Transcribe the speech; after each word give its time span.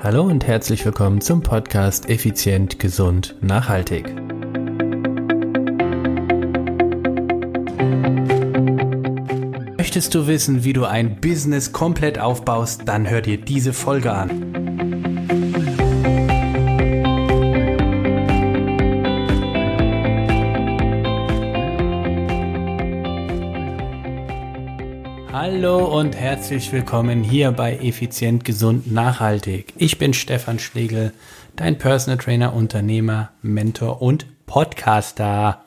Hallo 0.00 0.22
und 0.22 0.46
herzlich 0.46 0.84
willkommen 0.84 1.20
zum 1.20 1.42
Podcast 1.42 2.08
Effizient, 2.08 2.78
Gesund, 2.78 3.34
Nachhaltig. 3.40 4.14
Möchtest 9.76 10.14
du 10.14 10.28
wissen, 10.28 10.62
wie 10.62 10.72
du 10.72 10.84
ein 10.84 11.20
Business 11.20 11.72
komplett 11.72 12.20
aufbaust, 12.20 12.82
dann 12.86 13.10
hör 13.10 13.22
dir 13.22 13.38
diese 13.38 13.72
Folge 13.72 14.12
an. 14.12 14.57
Hallo 25.60 25.98
und 25.98 26.14
herzlich 26.14 26.70
willkommen 26.70 27.24
hier 27.24 27.50
bei 27.50 27.78
Effizient, 27.78 28.44
Gesund, 28.44 28.92
Nachhaltig. 28.92 29.72
Ich 29.76 29.98
bin 29.98 30.14
Stefan 30.14 30.60
Schlegel, 30.60 31.12
dein 31.56 31.78
Personal 31.78 32.16
Trainer, 32.16 32.54
Unternehmer, 32.54 33.30
Mentor 33.42 34.00
und 34.00 34.26
Podcaster. 34.46 35.64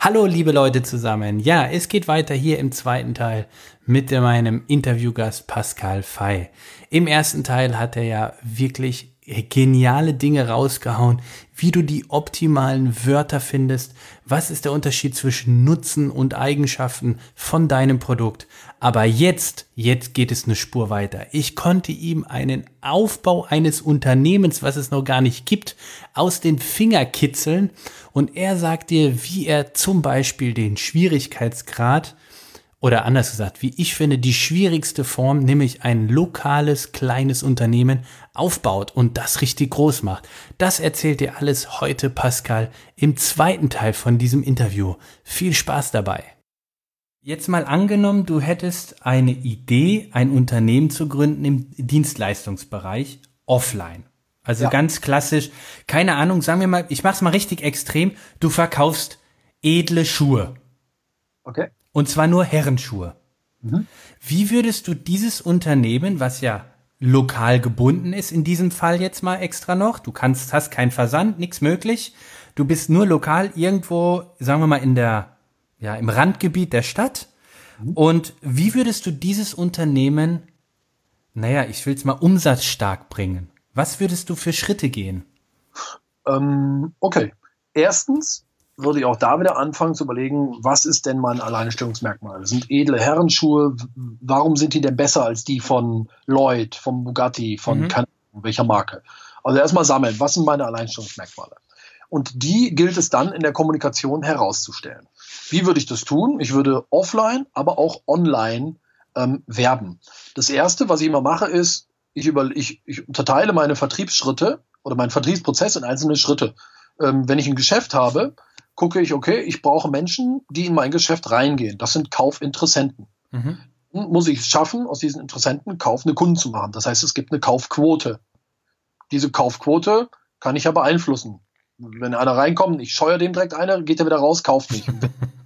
Hallo 0.00 0.26
liebe 0.26 0.52
Leute 0.52 0.82
zusammen. 0.82 1.40
Ja, 1.40 1.66
es 1.66 1.88
geht 1.88 2.08
weiter 2.08 2.34
hier 2.34 2.58
im 2.58 2.72
zweiten 2.72 3.14
Teil 3.14 3.46
mit 3.86 4.10
meinem 4.10 4.64
Interviewgast 4.66 5.46
Pascal 5.46 6.02
Fey. 6.02 6.50
Im 6.90 7.06
ersten 7.06 7.42
Teil 7.42 7.78
hat 7.78 7.96
er 7.96 8.02
ja 8.04 8.34
wirklich 8.42 9.14
geniale 9.26 10.14
Dinge 10.14 10.48
rausgehauen, 10.48 11.20
wie 11.54 11.70
du 11.70 11.82
die 11.82 12.06
optimalen 12.08 13.06
Wörter 13.06 13.38
findest, 13.38 13.92
was 14.24 14.50
ist 14.50 14.64
der 14.64 14.72
Unterschied 14.72 15.14
zwischen 15.14 15.62
Nutzen 15.62 16.10
und 16.10 16.34
Eigenschaften 16.34 17.18
von 17.34 17.68
deinem 17.68 17.98
Produkt. 17.98 18.46
Aber 18.80 19.04
jetzt, 19.04 19.66
jetzt 19.74 20.14
geht 20.14 20.32
es 20.32 20.44
eine 20.44 20.56
Spur 20.56 20.88
weiter. 20.88 21.26
Ich 21.32 21.54
konnte 21.54 21.92
ihm 21.92 22.24
einen 22.24 22.64
Aufbau 22.80 23.44
eines 23.44 23.82
Unternehmens, 23.82 24.62
was 24.62 24.76
es 24.76 24.90
noch 24.90 25.04
gar 25.04 25.20
nicht 25.20 25.44
gibt, 25.44 25.76
aus 26.14 26.40
den 26.40 26.58
Finger 26.58 27.04
kitzeln 27.04 27.70
und 28.12 28.36
er 28.36 28.56
sagt 28.56 28.90
dir, 28.90 29.22
wie 29.24 29.46
er 29.46 29.74
zum 29.74 30.02
Beispiel 30.02 30.54
den 30.54 30.76
Schwierigkeitsgrad 30.76 32.16
oder 32.80 33.04
anders 33.04 33.30
gesagt, 33.30 33.60
wie 33.60 33.74
ich 33.76 33.94
finde, 33.94 34.18
die 34.18 34.32
schwierigste 34.32 35.04
Form, 35.04 35.40
nämlich 35.40 35.82
ein 35.82 36.08
lokales, 36.08 36.92
kleines 36.92 37.42
Unternehmen 37.42 38.00
aufbaut 38.32 38.90
und 38.90 39.18
das 39.18 39.42
richtig 39.42 39.70
groß 39.70 40.02
macht. 40.02 40.28
Das 40.56 40.80
erzählt 40.80 41.20
dir 41.20 41.36
alles 41.36 41.80
heute 41.80 42.08
Pascal 42.08 42.70
im 42.96 43.18
zweiten 43.18 43.68
Teil 43.68 43.92
von 43.92 44.16
diesem 44.16 44.42
Interview. 44.42 44.94
Viel 45.22 45.52
Spaß 45.52 45.90
dabei. 45.90 46.24
Jetzt 47.22 47.48
mal 47.48 47.66
angenommen, 47.66 48.24
du 48.24 48.40
hättest 48.40 49.04
eine 49.04 49.32
Idee, 49.32 50.08
ein 50.12 50.30
Unternehmen 50.30 50.88
zu 50.88 51.06
gründen 51.06 51.44
im 51.44 51.66
Dienstleistungsbereich 51.76 53.20
offline. 53.44 54.04
Also 54.42 54.64
ja. 54.64 54.70
ganz 54.70 55.02
klassisch, 55.02 55.50
keine 55.86 56.16
Ahnung, 56.16 56.40
sagen 56.40 56.60
wir 56.60 56.66
mal, 56.66 56.86
ich 56.88 57.04
mach's 57.04 57.20
mal 57.20 57.28
richtig 57.28 57.62
extrem, 57.62 58.12
du 58.40 58.48
verkaufst 58.48 59.18
edle 59.60 60.06
Schuhe. 60.06 60.54
Okay. 61.44 61.68
Und 61.92 62.08
zwar 62.08 62.26
nur 62.26 62.44
Herrenschuhe. 62.44 63.16
Mhm. 63.62 63.86
Wie 64.20 64.50
würdest 64.50 64.88
du 64.88 64.94
dieses 64.94 65.40
Unternehmen, 65.40 66.20
was 66.20 66.40
ja 66.40 66.66
lokal 66.98 67.60
gebunden 67.60 68.12
ist, 68.12 68.30
in 68.30 68.44
diesem 68.44 68.70
Fall 68.70 69.00
jetzt 69.00 69.22
mal 69.22 69.36
extra 69.36 69.74
noch, 69.74 69.98
du 69.98 70.12
kannst, 70.12 70.52
hast 70.52 70.70
keinen 70.70 70.90
Versand, 70.90 71.38
nichts 71.38 71.60
möglich, 71.60 72.14
du 72.54 72.64
bist 72.64 72.90
nur 72.90 73.06
lokal 73.06 73.52
irgendwo, 73.54 74.24
sagen 74.38 74.60
wir 74.60 74.66
mal, 74.66 74.76
in 74.76 74.94
der, 74.94 75.36
ja, 75.78 75.96
im 75.96 76.10
Randgebiet 76.10 76.72
der 76.72 76.82
Stadt. 76.82 77.28
Mhm. 77.82 77.92
Und 77.94 78.34
wie 78.42 78.74
würdest 78.74 79.06
du 79.06 79.12
dieses 79.12 79.54
Unternehmen, 79.54 80.42
naja, 81.32 81.64
ich 81.64 81.84
will 81.86 81.94
es 81.94 82.04
mal 82.04 82.12
umsatzstark 82.12 83.08
bringen? 83.08 83.50
Was 83.72 84.00
würdest 84.00 84.28
du 84.28 84.34
für 84.34 84.52
Schritte 84.52 84.90
gehen? 84.90 85.24
Ähm, 86.26 86.92
okay. 87.00 87.32
Erstens, 87.72 88.44
würde 88.82 89.00
ich 89.00 89.04
auch 89.04 89.16
da 89.16 89.38
wieder 89.40 89.56
anfangen 89.56 89.94
zu 89.94 90.04
überlegen, 90.04 90.56
was 90.62 90.84
ist 90.84 91.06
denn 91.06 91.18
mein 91.18 91.40
Alleinstellungsmerkmal? 91.40 92.40
Das 92.40 92.50
sind 92.50 92.70
edle 92.70 92.98
Herrenschuhe. 92.98 93.76
Warum 94.20 94.56
sind 94.56 94.74
die 94.74 94.80
denn 94.80 94.96
besser 94.96 95.24
als 95.24 95.44
die 95.44 95.60
von 95.60 96.08
Lloyd, 96.26 96.74
von 96.74 97.04
Bugatti, 97.04 97.58
von 97.58 97.80
mhm. 97.80 97.88
welcher 98.32 98.64
Marke? 98.64 99.02
Also 99.42 99.58
erstmal 99.58 99.84
sammeln, 99.84 100.18
was 100.18 100.34
sind 100.34 100.44
meine 100.44 100.66
Alleinstellungsmerkmale? 100.66 101.56
Und 102.08 102.42
die 102.42 102.74
gilt 102.74 102.96
es 102.96 103.08
dann 103.08 103.32
in 103.32 103.40
der 103.40 103.52
Kommunikation 103.52 104.22
herauszustellen. 104.22 105.06
Wie 105.48 105.64
würde 105.64 105.78
ich 105.78 105.86
das 105.86 106.04
tun? 106.04 106.40
Ich 106.40 106.52
würde 106.52 106.84
offline, 106.90 107.46
aber 107.52 107.78
auch 107.78 108.02
online 108.06 108.76
ähm, 109.14 109.44
werben. 109.46 110.00
Das 110.34 110.50
erste, 110.50 110.88
was 110.88 111.00
ich 111.00 111.06
immer 111.06 111.20
mache, 111.20 111.46
ist, 111.46 111.86
ich, 112.12 112.26
über, 112.26 112.50
ich, 112.54 112.82
ich 112.84 113.06
unterteile 113.06 113.52
meine 113.52 113.76
Vertriebsschritte 113.76 114.62
oder 114.82 114.96
meinen 114.96 115.10
Vertriebsprozess 115.10 115.76
in 115.76 115.84
einzelne 115.84 116.16
Schritte. 116.16 116.54
Ähm, 117.00 117.28
wenn 117.28 117.38
ich 117.38 117.46
ein 117.46 117.54
Geschäft 117.54 117.94
habe, 117.94 118.34
gucke 118.80 119.02
ich, 119.02 119.12
okay, 119.12 119.40
ich 119.40 119.60
brauche 119.60 119.90
Menschen, 119.90 120.40
die 120.48 120.64
in 120.64 120.72
mein 120.72 120.90
Geschäft 120.90 121.30
reingehen. 121.30 121.76
Das 121.76 121.92
sind 121.92 122.10
Kaufinteressenten. 122.10 123.08
Mhm. 123.30 123.58
Muss 123.92 124.26
ich 124.26 124.38
es 124.38 124.46
schaffen, 124.46 124.86
aus 124.86 125.00
diesen 125.00 125.20
Interessenten 125.20 125.76
kaufende 125.76 126.14
Kunden 126.14 126.36
zu 126.36 126.48
machen. 126.48 126.72
Das 126.72 126.86
heißt, 126.86 127.04
es 127.04 127.12
gibt 127.12 127.30
eine 127.30 127.40
Kaufquote. 127.40 128.20
Diese 129.12 129.30
Kaufquote 129.30 130.08
kann 130.40 130.56
ich 130.56 130.64
ja 130.64 130.70
beeinflussen. 130.70 131.40
Wenn 131.76 132.14
einer 132.14 132.34
reinkommt, 132.34 132.80
ich 132.80 132.94
scheue 132.94 133.18
dem 133.18 133.34
direkt 133.34 133.52
einer, 133.52 133.82
geht 133.82 134.00
er 134.00 134.06
wieder 134.06 134.16
raus, 134.16 134.42
kauft 134.42 134.70
nicht. 134.70 134.86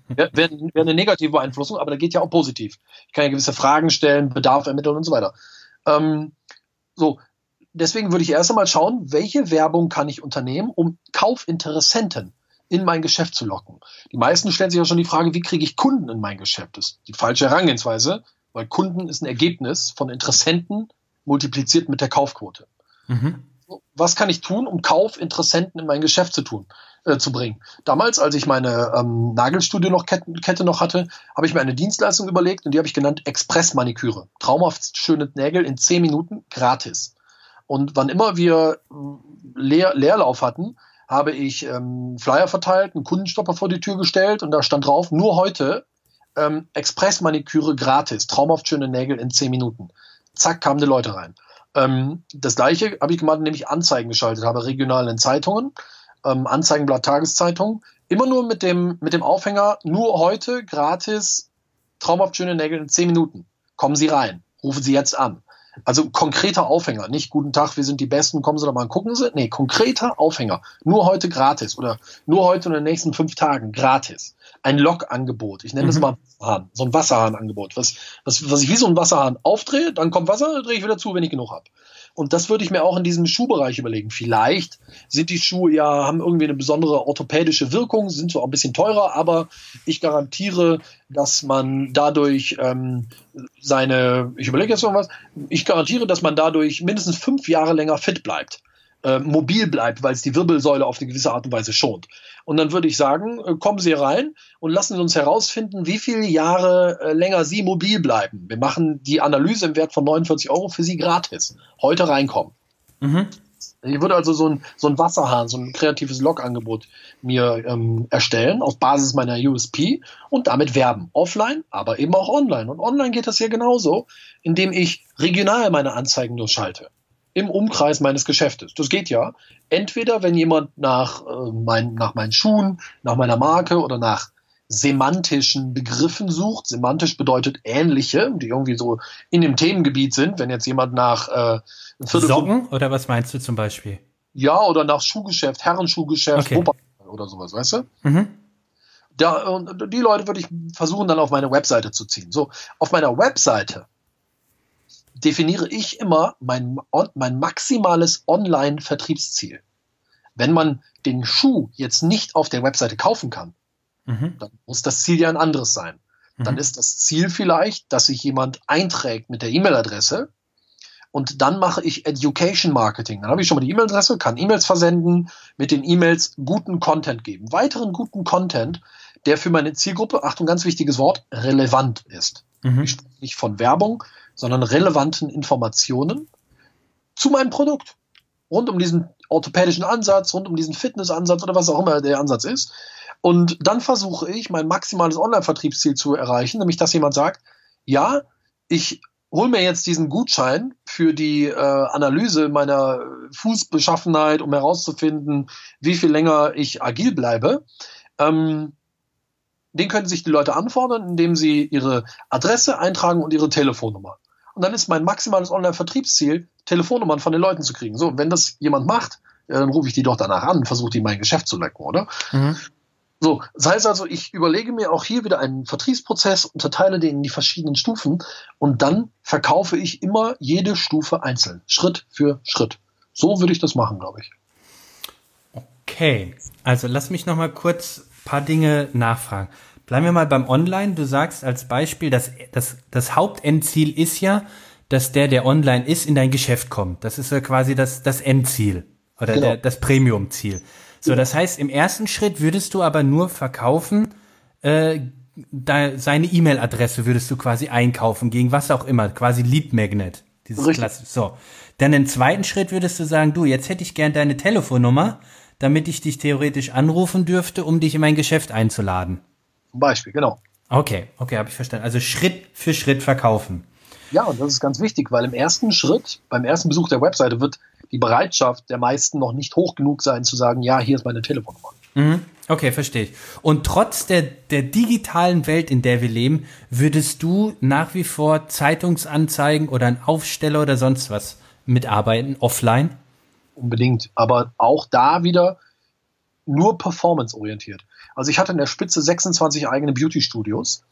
Wäre 0.07 0.31
wär, 0.33 0.51
wär 0.51 0.83
eine 0.83 0.95
negative 0.95 1.33
Beeinflussung, 1.33 1.79
aber 1.79 1.91
da 1.91 1.97
geht 1.97 2.15
ja 2.15 2.21
auch 2.21 2.31
positiv. 2.31 2.79
Ich 3.09 3.13
kann 3.15 3.25
ja 3.25 3.31
gewisse 3.31 3.53
Fragen 3.53 3.91
stellen, 3.91 4.29
Bedarf 4.29 4.69
ermitteln 4.69 4.97
und 4.97 5.03
so 5.03 5.11
weiter. 5.11 5.35
Ähm, 5.87 6.37
so, 6.95 7.19
deswegen 7.73 8.13
würde 8.13 8.23
ich 8.23 8.31
erst 8.31 8.53
einmal 8.53 8.69
schauen, 8.69 9.11
welche 9.11 9.51
Werbung 9.51 9.89
kann 9.89 10.09
ich 10.09 10.23
unternehmen, 10.23 10.71
um 10.73 10.99
Kaufinteressenten 11.11 12.33
in 12.69 12.85
mein 12.85 13.03
Geschäft 13.03 13.35
zu 13.35 13.47
locken. 13.47 13.81
Die 14.13 14.17
meisten 14.17 14.51
stellen 14.51 14.71
sich 14.71 14.79
ja 14.79 14.85
schon 14.85 14.99
die 14.99 15.05
Frage, 15.05 15.35
wie 15.35 15.41
kriege 15.41 15.65
ich 15.65 15.77
Kunden 15.77 16.09
in 16.09 16.21
mein 16.21 16.39
Geschäft? 16.39 16.77
Das 16.77 16.87
ist 16.87 17.01
die 17.07 17.13
falsche 17.13 17.51
Herangehensweise, 17.51 18.25
weil 18.53 18.67
Kunden 18.67 19.09
ist 19.09 19.23
ein 19.23 19.27
Ergebnis 19.27 19.93
von 19.97 20.09
Interessenten 20.09 20.89
multipliziert 21.25 21.89
mit 21.89 22.01
der 22.01 22.09
Kaufquote. 22.09 22.67
Mhm. 23.07 23.45
Was 23.95 24.15
kann 24.17 24.29
ich 24.29 24.41
tun, 24.41 24.67
um 24.67 24.83
Kaufinteressenten 24.83 25.81
in 25.81 25.87
mein 25.87 26.01
Geschäft 26.01 26.35
zu 26.35 26.43
tun, 26.43 26.67
äh, 27.05 27.17
zu 27.17 27.33
bringen? 27.33 27.63
Damals, 27.85 28.19
als 28.19 28.35
ich 28.35 28.47
meine 28.47 28.93
ähm, 28.95 29.35
Nagelstudio 29.35 29.91
noch 29.91 30.07
Kette, 30.07 30.31
Kette 30.35 30.65
noch 30.65 30.81
hatte, 30.81 31.09
habe 31.35 31.47
ich 31.47 31.55
mir 31.55 31.61
eine 31.61 31.75
Dienstleistung 31.75 32.29
überlegt 32.29 32.67
und 32.67 32.73
die 32.73 32.79
habe 32.79 32.87
ich 32.87 32.95
genannt 32.95 33.23
Express-Maniküre. 33.25 34.29
Traumhaft 34.39 34.97
schöne 34.97 35.31
Nägel 35.35 35.65
in 35.65 35.77
zehn 35.77 36.03
Minuten 36.03 36.45
gratis. 36.51 37.15
Und 37.67 37.97
wann 37.97 38.11
immer 38.11 38.37
wir 38.37 38.81
äh, 38.91 38.95
Leer, 39.55 39.95
Leerlauf 39.95 40.43
hatten, 40.43 40.77
habe 41.09 41.33
ich 41.33 41.65
ähm, 41.67 42.17
Flyer 42.19 42.49
verteilt, 42.49 42.95
einen 42.95 43.05
Kundenstopper 43.05 43.55
vor 43.55 43.69
die 43.69 43.81
Tür 43.81 43.97
gestellt 43.97 44.43
und 44.43 44.51
da 44.51 44.63
stand 44.63 44.87
drauf, 44.87 45.11
nur 45.11 45.37
heute 45.37 45.87
ähm, 46.37 46.69
Express-Maniküre 46.73 47.77
gratis, 47.77 48.27
traumhaft 48.27 48.69
schöne 48.69 48.89
Nägel 48.89 49.19
in 49.19 49.31
zehn 49.31 49.51
Minuten. 49.51 49.89
Zack, 50.35 50.61
kamen 50.61 50.81
die 50.81 50.87
Leute 50.87 51.15
rein. 51.15 51.35
Ähm, 51.75 52.25
das 52.33 52.57
gleiche 52.57 52.99
habe 53.01 53.13
ich 53.13 53.19
gemacht, 53.19 53.39
indem 53.39 53.55
ich 53.55 53.69
Anzeigen 53.69 54.09
geschaltet 54.09 54.45
habe, 54.45 54.65
regional 54.65 55.09
in 55.09 55.19
Zeitungen, 55.19 55.73
ähm, 56.25 56.47
Anzeigenblatt, 56.47 57.05
Tageszeitung, 57.05 57.85
immer 58.09 58.27
nur 58.27 58.47
mit 58.47 58.63
dem, 58.63 58.99
mit 59.01 59.13
dem 59.13 59.23
Aufhänger, 59.23 59.79
nur 59.85 60.19
heute 60.19 60.65
gratis, 60.65 61.51
traumhaft 61.99 62.37
schöne 62.37 62.55
Nägel 62.55 62.81
in 62.81 62.89
zehn 62.89 63.09
Minuten. 63.09 63.47
Kommen 63.77 63.97
Sie 63.97 64.09
rein, 64.09 64.43
rufen 64.63 64.83
Sie 64.83 64.93
jetzt 64.93 65.19
an. 65.19 65.43
Also 65.85 66.11
konkreter 66.11 66.67
Aufhänger, 66.67 67.09
nicht 67.09 67.31
guten 67.31 67.53
Tag, 67.53 67.77
wir 67.77 67.85
sind 67.85 68.01
die 68.01 68.07
Besten, 68.07 68.43
kommen 68.43 68.59
Sie 68.59 68.67
doch 68.67 68.73
mal 68.73 68.83
und 68.83 68.89
gucken 68.89 69.15
Sie. 69.15 69.31
Nee, 69.35 69.49
konkreter 69.49 70.21
Aufhänger. 70.21 70.63
Nur 70.85 71.07
heute 71.07 71.29
gratis 71.29 71.77
oder 71.77 71.99
nur 72.27 72.45
heute 72.45 72.69
und 72.69 72.75
in 72.75 72.85
den 72.85 72.91
nächsten 72.91 73.13
fünf 73.13 73.35
Tagen 73.35 73.73
gratis. 73.73 74.37
Ein 74.63 74.79
Log-Angebot. 74.79 75.65
Ich 75.65 75.75
nenne 75.75 75.85
mhm. 75.85 75.91
das 75.91 76.01
mal 76.01 76.17
Wasserhahn, 76.39 76.71
so 76.73 76.85
ein 76.85 76.95
Wasserhahn-Angebot. 76.95 77.77
Was, 77.77 77.97
was, 78.25 78.51
was 78.51 78.63
ich 78.63 78.69
wie 78.69 78.77
so 78.77 78.87
ein 78.87 78.97
Wasserhahn 78.97 79.39
aufdrehe, 79.43 79.93
dann 79.93 80.11
kommt 80.11 80.29
Wasser, 80.29 80.63
drehe 80.63 80.77
ich 80.77 80.85
wieder 80.85 80.99
zu, 80.99 81.15
wenn 81.15 81.23
ich 81.23 81.31
genug 81.31 81.51
habe. 81.51 81.65
Und 82.15 82.33
das 82.33 82.49
würde 82.49 82.65
ich 82.65 82.71
mir 82.71 82.85
auch 82.85 82.97
in 82.97 83.03
diesem 83.05 83.27
Schuhbereich 83.27 83.79
überlegen. 83.79 84.11
Vielleicht 84.11 84.79
sind 85.09 85.31
die 85.31 85.39
Schuhe 85.39 85.73
ja, 85.73 85.85
haben 85.85 86.21
irgendwie 86.21 86.45
eine 86.45 86.55
besondere 86.55 87.07
orthopädische 87.07 87.73
Wirkung, 87.73 88.09
sind 88.09 88.31
zwar 88.31 88.45
ein 88.45 88.51
bisschen 88.51 88.73
teurer, 88.73 89.15
aber 89.17 89.49
ich 89.85 90.01
garantiere, 90.01 90.79
dass 91.09 91.43
man 91.43 91.93
dadurch 91.93 92.57
ähm, 92.61 93.07
seine, 93.61 94.33
ich 94.37 94.47
überlege 94.47 94.73
jetzt 94.73 94.83
noch 94.83 94.95
was, 94.95 95.09
ich 95.49 95.65
garantiere, 95.65 96.07
dass 96.07 96.23
man 96.23 96.37
dadurch 96.37 96.83
mindestens 96.83 97.19
fünf 97.19 97.49
Jahre 97.49 97.73
länger 97.73 97.99
fit 97.99 98.23
bleibt 98.23 98.63
äh, 99.05 99.19
mobil 99.19 99.69
bleibt, 99.69 100.03
weil 100.03 100.15
es 100.15 100.23
die 100.23 100.35
Wirbelsäule 100.35 100.85
auf 100.85 100.99
eine 100.99 101.09
gewisse 101.09 101.33
Art 101.33 101.45
und 101.47 101.53
Weise 101.53 101.73
schont. 101.73 102.09
Und 102.45 102.57
dann 102.57 102.73
würde 102.73 102.89
ich 102.89 102.97
sagen, 102.97 103.39
äh, 103.39 103.55
kommen 103.57 103.79
Sie 103.79 103.93
rein 103.93 104.35
und 104.61 104.71
lassen 104.71 104.97
Sie 104.97 105.01
uns 105.01 105.15
herausfinden, 105.15 105.87
wie 105.87 105.99
viele 105.99 106.27
Jahre 106.27 106.99
äh, 107.01 107.13
länger 107.13 107.45
Sie 107.45 107.63
mobil 107.63 108.01
bleiben. 108.01 108.47
Wir 108.49 108.57
machen 108.57 109.03
die 109.03 109.21
Analyse 109.21 109.67
im 109.67 109.77
Wert 109.77 109.93
von 109.93 110.05
49 110.05 110.51
Euro 110.51 110.69
für 110.69 110.83
Sie 110.83 110.97
gratis. 110.97 111.57
Heute 111.81 112.09
reinkommen. 112.09 112.55
Mhm. 113.01 113.29
Ich 113.83 114.01
würde 114.01 114.15
also 114.15 114.33
so 114.33 114.49
ein, 114.49 114.63
so 114.77 114.89
ein 114.89 114.97
Wasserhahn, 114.97 115.49
so 115.49 115.59
ein 115.59 115.73
kreatives 115.73 116.21
Log-Angebot 116.21 116.89
mir 117.21 117.63
ähm, 117.67 118.07
erstellen 118.11 118.63
auf 118.63 118.79
Basis 118.79 119.13
meiner 119.13 119.37
USP 119.37 120.01
und 120.31 120.47
damit 120.47 120.75
werben. 120.75 121.11
Offline, 121.13 121.65
aber 121.71 121.99
eben 121.99 122.15
auch 122.15 122.31
online. 122.31 122.71
Und 122.71 122.81
online 122.81 123.11
geht 123.11 123.27
das 123.27 123.39
ja 123.39 123.49
genauso, 123.49 124.07
indem 124.43 124.73
ich 124.73 125.05
regional 125.19 125.71
meine 125.71 125.93
Anzeigen 125.93 126.35
nur 126.35 126.49
schalte. 126.49 126.89
Im 127.35 127.51
Umkreis 127.51 128.01
meines 128.01 128.25
Geschäftes. 128.25 128.75
Das 128.75 128.89
geht 128.89 129.11
ja. 129.11 129.33
Entweder, 129.69 130.23
wenn 130.23 130.35
jemand 130.35 130.79
nach, 130.79 131.27
äh, 131.27 131.53
mein, 131.53 131.95
nach 131.95 132.15
meinen 132.15 132.33
Schuhen, 132.33 132.81
nach 133.03 133.17
meiner 133.17 133.37
Marke 133.37 133.79
oder 133.79 133.99
nach 133.99 134.31
semantischen 134.69 135.75
Begriffen 135.75 136.31
sucht. 136.31 136.67
Semantisch 136.67 137.17
bedeutet 137.17 137.59
ähnliche, 137.65 138.33
die 138.35 138.49
irgendwie 138.49 138.77
so 138.77 138.99
in 139.31 139.43
dem 139.43 139.57
Themengebiet 139.57 140.15
sind. 140.15 140.39
Wenn 140.39 140.49
jetzt 140.49 140.67
jemand 140.67 140.95
nach 140.95 141.29
äh, 141.29 141.61
Socken 142.01 142.69
oder 142.69 142.91
was 142.91 143.09
meinst 143.09 143.35
du 143.35 143.39
zum 143.39 143.57
Beispiel? 143.57 143.99
Ja, 144.33 144.61
oder 144.63 144.85
nach 144.85 145.01
Schuhgeschäft, 145.01 145.65
Herrenschuhgeschäft, 145.65 146.51
okay. 146.51 146.65
oder 147.07 147.29
sowas, 147.29 147.53
weißt 147.53 147.73
du? 147.73 147.83
Mhm. 148.03 148.29
Da, 149.17 149.45
und 149.47 149.93
die 149.93 150.01
Leute 150.01 150.27
würde 150.27 150.41
ich 150.41 150.49
versuchen, 150.75 151.07
dann 151.07 151.21
auf 151.21 151.31
meine 151.31 151.51
Webseite 151.51 151.93
zu 151.93 152.05
ziehen. 152.05 152.33
So, 152.33 152.51
auf 152.81 152.91
meiner 152.91 153.17
Webseite 153.17 153.87
definiere 155.25 155.69
ich 155.69 156.01
immer 156.01 156.37
mein, 156.41 156.79
mein 157.15 157.39
maximales 157.39 158.25
Online-Vertriebsziel. 158.27 159.61
Wenn 160.35 160.53
man 160.53 160.83
den 161.07 161.25
Schuh 161.25 161.71
jetzt 161.73 162.03
nicht 162.03 162.35
auf 162.35 162.49
der 162.49 162.63
Webseite 162.63 162.97
kaufen 162.97 163.31
kann, 163.31 163.55
mhm. 164.05 164.37
dann 164.39 164.51
muss 164.67 164.83
das 164.83 165.03
Ziel 165.03 165.21
ja 165.21 165.29
ein 165.29 165.37
anderes 165.37 165.73
sein. 165.73 166.01
Mhm. 166.37 166.45
Dann 166.45 166.59
ist 166.59 166.77
das 166.77 166.99
Ziel 166.99 167.31
vielleicht, 167.31 167.93
dass 167.93 168.07
sich 168.07 168.23
jemand 168.23 168.61
einträgt 168.67 169.31
mit 169.31 169.43
der 169.43 169.51
E-Mail-Adresse 169.51 170.31
und 171.15 171.41
dann 171.43 171.61
mache 171.61 171.81
ich 171.83 172.07
Education 172.07 172.73
Marketing. 172.73 173.23
Dann 173.23 173.31
habe 173.31 173.41
ich 173.41 173.47
schon 173.47 173.55
mal 173.55 173.61
die 173.61 173.71
E-Mail-Adresse, 173.71 174.19
kann 174.19 174.37
E-Mails 174.37 174.67
versenden, 174.67 175.31
mit 175.57 175.71
den 175.71 175.85
E-Mails 175.85 176.35
guten 176.45 176.81
Content 176.81 177.23
geben. 177.23 177.53
Weiteren 177.53 177.93
guten 177.93 178.25
Content, 178.25 178.81
der 179.25 179.39
für 179.39 179.51
meine 179.51 179.73
Zielgruppe, 179.75 180.25
Achtung, 180.25 180.47
ganz 180.47 180.65
wichtiges 180.65 180.99
Wort, 180.99 181.25
relevant 181.31 182.05
ist. 182.09 182.45
Mhm. 182.65 182.83
Ich 182.83 182.91
spreche 182.91 183.21
nicht 183.21 183.37
von 183.37 183.59
Werbung, 183.61 184.03
sondern 184.35 184.65
relevanten 184.65 185.31
Informationen 185.31 186.29
zu 187.15 187.31
meinem 187.31 187.51
Produkt. 187.51 187.97
Rund 188.51 188.69
um 188.69 188.79
diesen 188.79 189.09
orthopädischen 189.29 189.85
Ansatz, 189.85 190.35
rund 190.35 190.49
um 190.49 190.57
diesen 190.57 190.75
Fitnessansatz 190.75 191.43
oder 191.43 191.55
was 191.55 191.69
auch 191.69 191.81
immer 191.81 192.01
der 192.01 192.19
Ansatz 192.19 192.45
ist. 192.45 192.73
Und 193.21 193.59
dann 193.61 193.81
versuche 193.81 194.31
ich, 194.31 194.51
mein 194.51 194.67
maximales 194.67 195.17
Online-Vertriebsziel 195.17 195.95
zu 195.95 196.15
erreichen, 196.15 196.59
nämlich 196.59 196.77
dass 196.77 196.93
jemand 196.93 197.15
sagt, 197.15 197.43
ja, 197.85 198.23
ich 198.69 199.01
hol 199.33 199.49
mir 199.49 199.63
jetzt 199.63 199.87
diesen 199.87 200.09
Gutschein 200.09 200.75
für 200.87 201.13
die 201.13 201.47
äh, 201.47 201.55
Analyse 201.55 202.49
meiner 202.49 203.01
Fußbeschaffenheit, 203.33 204.41
um 204.43 204.53
herauszufinden, 204.53 205.51
wie 205.81 205.95
viel 205.95 206.11
länger 206.11 206.53
ich 206.55 206.83
agil 206.83 207.15
bleibe. 207.15 207.65
Ähm, 208.19 208.75
den 209.75 209.89
können 209.89 210.07
sich 210.07 210.23
die 210.23 210.31
Leute 210.31 210.57
anfordern, 210.57 211.07
indem 211.09 211.37
sie 211.37 211.67
ihre 211.67 212.05
Adresse 212.31 212.79
eintragen 212.79 213.23
und 213.23 213.33
ihre 213.33 213.49
Telefonnummer. 213.49 214.19
Und 214.55 214.65
dann 214.65 214.73
ist 214.73 214.89
mein 214.89 215.05
maximales 215.05 215.51
Online-Vertriebsziel, 215.51 216.49
Telefonnummern 216.65 217.19
von 217.19 217.33
den 217.33 217.41
Leuten 217.41 217.63
zu 217.63 217.73
kriegen. 217.73 217.99
So, 217.99 218.17
wenn 218.17 218.31
das 218.31 218.57
jemand 218.61 218.87
macht, 218.87 219.21
dann 219.49 219.71
rufe 219.71 219.89
ich 219.89 219.95
die 219.95 220.05
doch 220.05 220.17
danach 220.17 220.45
an, 220.45 220.65
versuche 220.65 220.91
die 220.91 221.01
mein 221.01 221.19
Geschäft 221.19 221.49
zu 221.49 221.59
lecken, 221.59 221.83
oder? 221.83 222.07
Mhm. 222.33 222.57
So, 223.21 223.43
das 223.55 223.67
heißt 223.67 223.87
also, 223.87 224.07
ich 224.07 224.33
überlege 224.33 224.73
mir 224.73 224.93
auch 224.93 225.05
hier 225.05 225.25
wieder 225.25 225.39
einen 225.39 225.67
Vertriebsprozess, 225.67 226.45
unterteile 226.45 227.01
den 227.01 227.17
in 227.17 227.23
die 227.23 227.29
verschiedenen 227.29 227.75
Stufen 227.75 228.19
und 228.59 228.83
dann 228.83 229.11
verkaufe 229.23 229.77
ich 229.77 230.03
immer 230.03 230.37
jede 230.39 230.77
Stufe 230.77 231.23
einzeln, 231.23 231.63
Schritt 231.67 232.07
für 232.11 232.41
Schritt. 232.45 232.79
So 233.13 233.41
würde 233.41 233.53
ich 233.53 233.59
das 233.59 233.75
machen, 233.75 233.99
glaube 233.99 234.21
ich. 234.21 234.31
Okay, 235.87 236.35
also 236.65 236.87
lass 236.87 237.11
mich 237.11 237.25
noch 237.27 237.37
mal 237.37 237.51
kurz 237.51 238.09
paar 238.25 238.41
Dinge 238.41 238.89
nachfragen. 238.93 239.49
Bleiben 239.87 240.05
wir 240.05 240.13
mal 240.13 240.27
beim 240.27 240.49
Online. 240.49 240.95
Du 240.95 241.05
sagst 241.05 241.45
als 241.45 241.69
Beispiel, 241.69 242.11
dass 242.11 242.33
das, 242.53 242.79
das 242.91 243.15
Hauptendziel 243.17 243.99
ist 243.99 244.21
ja, 244.21 244.45
dass 244.89 245.13
der, 245.13 245.29
der 245.29 245.45
online 245.45 245.85
ist, 245.87 246.07
in 246.07 246.15
dein 246.15 246.31
Geschäft 246.31 246.71
kommt. 246.71 247.05
Das 247.05 247.19
ist 247.19 247.33
ja 247.33 247.41
quasi 247.41 247.75
das, 247.75 248.03
das 248.03 248.21
Endziel 248.21 248.87
oder 249.19 249.35
genau. 249.35 249.47
der, 249.49 249.57
das 249.59 249.81
Premium-Ziel. 249.81 250.61
So, 251.01 251.15
das 251.15 251.35
heißt, 251.35 251.59
im 251.59 251.69
ersten 251.69 252.07
Schritt 252.07 252.41
würdest 252.41 252.73
du 252.73 252.83
aber 252.83 253.03
nur 253.03 253.29
verkaufen, 253.29 254.15
äh, 254.63 255.01
da, 255.51 255.99
seine 255.99 256.27
E-Mail-Adresse 256.27 257.05
würdest 257.07 257.31
du 257.31 257.37
quasi 257.37 257.69
einkaufen, 257.69 258.31
gegen 258.31 258.53
was 258.53 258.71
auch 258.71 258.87
immer, 258.87 259.09
quasi 259.11 259.43
Lead 259.43 259.73
Magnet. 259.73 260.25
Dieses 260.49 260.67
Klasse. 260.69 261.05
So. 261.07 261.37
Dann 261.79 261.93
im 261.93 262.07
zweiten 262.07 262.45
Schritt 262.45 262.71
würdest 262.71 263.01
du 263.01 263.05
sagen, 263.05 263.33
du, 263.33 263.45
jetzt 263.45 263.69
hätte 263.69 263.83
ich 263.83 263.95
gern 263.95 264.13
deine 264.13 264.37
Telefonnummer, 264.37 265.21
damit 265.65 265.89
ich 265.89 266.03
dich 266.03 266.19
theoretisch 266.19 266.73
anrufen 266.73 267.25
dürfte, 267.25 267.65
um 267.65 267.81
dich 267.81 267.95
in 267.95 268.03
mein 268.03 268.17
Geschäft 268.17 268.53
einzuladen. 268.53 269.23
Zum 269.71 269.81
Beispiel, 269.81 270.13
genau. 270.13 270.39
Okay, 270.69 271.07
okay, 271.17 271.39
habe 271.39 271.49
ich 271.49 271.55
verstanden. 271.55 271.85
Also 271.85 272.01
Schritt 272.01 272.45
für 272.53 272.75
Schritt 272.75 273.03
verkaufen. 273.03 273.65
Ja, 274.11 274.25
und 274.25 274.39
das 274.39 274.49
ist 274.49 274.61
ganz 274.61 274.79
wichtig, 274.79 275.11
weil 275.11 275.25
im 275.25 275.33
ersten 275.33 275.73
Schritt, 275.73 276.21
beim 276.29 276.45
ersten 276.45 276.69
Besuch 276.69 276.91
der 276.91 277.01
Webseite 277.01 277.41
wird 277.41 277.59
die 277.93 277.97
Bereitschaft 277.97 278.69
der 278.69 278.77
meisten 278.77 279.19
noch 279.19 279.33
nicht 279.33 279.57
hoch 279.57 279.75
genug 279.75 280.03
sein 280.03 280.23
zu 280.23 280.37
sagen, 280.37 280.63
ja, 280.63 280.81
hier 280.81 280.97
ist 280.97 281.07
meine 281.07 281.23
Telefonnummer. 281.23 281.71
Mhm. 281.95 282.21
Okay, 282.47 282.71
verstehe 282.71 283.05
ich. 283.05 283.13
Und 283.41 283.65
trotz 283.65 284.05
der, 284.05 284.21
der 284.21 284.65
digitalen 284.65 285.47
Welt, 285.47 285.71
in 285.71 285.81
der 285.81 286.03
wir 286.03 286.11
leben, 286.11 286.45
würdest 286.69 287.23
du 287.23 287.57
nach 287.63 287.95
wie 287.95 288.05
vor 288.05 288.49
Zeitungsanzeigen 288.49 289.71
oder 289.71 289.87
ein 289.87 290.03
Aufsteller 290.05 290.61
oder 290.61 290.77
sonst 290.77 291.09
was 291.09 291.39
mitarbeiten, 291.65 292.37
offline? 292.41 292.91
Unbedingt. 293.55 294.11
Aber 294.15 294.53
auch 294.59 294.87
da 294.87 295.23
wieder 295.23 295.59
nur 296.47 296.79
performance-orientiert. 296.79 297.85
Also 298.15 298.31
ich 298.31 298.39
hatte 298.39 298.53
in 298.53 298.59
der 298.59 298.67
Spitze 298.67 299.01
26 299.01 299.69
eigene 299.69 299.93
Beauty-Studios. 299.93 300.83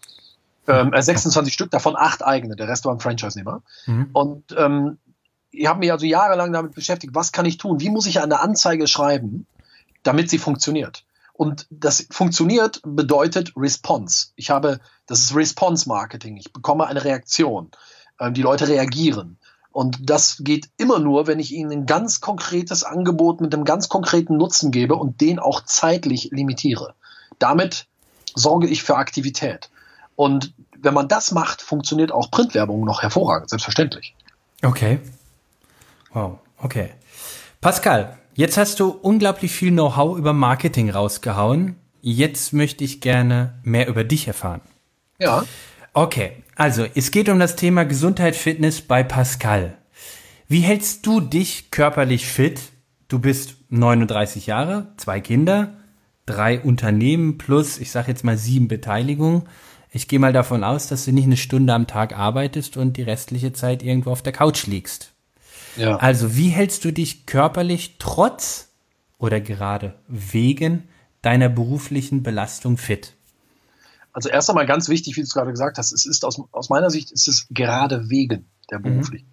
Ähm, 0.67 0.93
26 0.97 1.53
äh, 1.53 1.55
Stück, 1.55 1.71
davon 1.71 1.97
acht 1.97 2.25
eigene, 2.25 2.55
der 2.55 2.69
Rest 2.69 2.85
waren 2.85 3.01
Franchise-Nehmer. 3.01 3.63
Mhm. 3.87 4.11
Und 4.13 4.55
ähm, 4.57 4.99
ich 5.51 5.67
habe 5.67 5.81
mich 5.81 5.93
also 5.93 6.07
jahrelang 6.07 6.53
damit 6.53 6.75
beschäftigt, 6.75 7.15
was 7.15 7.33
kann 7.33 7.45
ich 7.45 7.59
tun? 7.59 7.81
Wie 7.81 7.91
muss 7.91 8.07
ich 8.07 8.21
eine 8.21 8.41
Anzeige 8.41 8.87
schreiben, 8.87 9.47
damit 10.03 10.31
sie 10.31 10.39
funktioniert? 10.39 11.05
Und 11.35 11.67
das 11.71 12.07
funktioniert 12.11 12.81
bedeutet 12.85 13.53
Response. 13.57 14.29
Ich 14.37 14.51
habe, 14.51 14.81
das 15.07 15.21
ist 15.21 15.35
Response 15.35 15.89
Marketing. 15.89 16.37
Ich 16.37 16.53
bekomme 16.53 16.87
eine 16.87 17.05
Reaktion. 17.05 17.71
Ähm, 18.21 18.35
die 18.35 18.43
Leute 18.43 18.69
reagieren. 18.69 19.39
Und 19.73 20.11
das 20.11 20.37
geht 20.41 20.69
immer 20.77 20.99
nur, 20.99 21.27
wenn 21.27 21.41
ich 21.41 21.53
ihnen 21.53 21.73
ein 21.73 21.87
ganz 21.87 22.21
konkretes 22.21 22.85
Angebot 22.85 23.41
mit 23.41 23.55
einem 23.55 23.65
ganz 23.65 23.89
konkreten 23.89 24.37
Nutzen 24.37 24.71
gebe 24.71 24.95
und 24.95 25.21
den 25.21 25.39
auch 25.39 25.65
zeitlich 25.65 26.29
limitiere. 26.31 26.95
Damit 27.39 27.87
sorge 28.35 28.69
ich 28.69 28.83
für 28.83 28.97
Aktivität. 28.97 29.71
Und 30.15 30.53
wenn 30.79 30.95
man 30.95 31.09
das 31.09 31.33
macht, 31.33 31.63
funktioniert 31.63 32.13
auch 32.13 32.31
Printwerbung 32.31 32.85
noch 32.85 33.03
hervorragend, 33.03 33.51
selbstverständlich. 33.51 34.15
Okay. 34.63 34.99
Wow, 36.13 36.39
okay. 36.59 36.91
Pascal, 37.61 38.19
jetzt 38.35 38.57
hast 38.57 38.79
du 38.81 38.91
unglaublich 38.91 39.53
viel 39.53 39.71
Know-how 39.71 40.19
über 40.19 40.33
Marketing 40.33 40.91
rausgehauen. 40.91 41.77
Jetzt 42.03 42.53
möchte 42.53 42.85
ich 42.85 43.01
gerne 43.01 43.59
mehr 43.63 43.89
über 43.89 44.05
dich 44.05 44.27
erfahren. 44.27 44.61
Ja. 45.19 45.45
Okay, 45.95 46.42
also 46.55 46.87
es 46.95 47.11
geht 47.11 47.29
um 47.29 47.39
das 47.39 47.57
Thema 47.57 47.85
Gesundheit, 47.85 48.37
Fitness 48.37 48.81
bei 48.81 49.03
Pascal. 49.03 49.79
Wie 50.49 50.61
hältst 50.61 51.07
du 51.07 51.21
dich 51.21 51.71
körperlich 51.71 52.27
fit? 52.27 52.61
Du 53.09 53.19
bist 53.19 53.57
39 53.71 54.47
Jahre, 54.47 54.89
zwei 54.97 55.21
Kinder, 55.21 55.79
drei 56.27 56.61
Unternehmen 56.61 57.39
plus, 57.39 57.79
ich 57.79 57.91
sage 57.91 58.09
jetzt 58.09 58.25
mal 58.25 58.37
sieben 58.37 58.69
Beteiligungen. 58.69 59.45
Ich 59.91 60.09
gehe 60.09 60.19
mal 60.19 60.33
davon 60.33 60.65
aus, 60.65 60.89
dass 60.89 61.05
du 61.05 61.13
nicht 61.13 61.25
eine 61.25 61.37
Stunde 61.37 61.75
am 61.75 61.87
Tag 61.87 62.17
arbeitest 62.17 62.77
und 62.77 62.97
die 62.97 63.03
restliche 63.03 63.53
Zeit 63.53 63.83
irgendwo 63.83 64.11
auf 64.11 64.23
der 64.23 64.33
Couch 64.33 64.67
liegst. 64.67 65.13
Ja. 65.77 65.97
Also 65.97 66.37
wie 66.37 66.49
hältst 66.49 66.85
du 66.85 66.93
dich 66.93 67.27
körperlich 67.27 67.97
trotz 67.99 68.71
oder 69.19 69.41
gerade 69.41 69.95
wegen 70.09 70.85
deiner 71.23 71.49
beruflichen 71.49 72.23
Belastung 72.23 72.77
fit? 72.77 73.15
Also 74.13 74.29
erst 74.29 74.51
einmal 74.51 74.67
ganz 74.67 74.89
wichtig, 74.89 75.17
wie 75.17 75.21
du 75.21 75.27
es 75.27 75.35
gerade 75.35 75.51
gesagt 75.51 75.79
hast, 75.79 75.93
es 75.93 76.05
ist 76.05 76.25
aus, 76.25 76.41
aus 76.53 76.69
meiner 76.69 76.91
Sicht 76.91 77.11
ist 77.13 77.29
es 77.29 77.47
gerade 77.51 78.11
wegen 78.11 78.51
der 78.71 78.79
mhm. 78.79 78.83
beruflichen. 78.83 79.33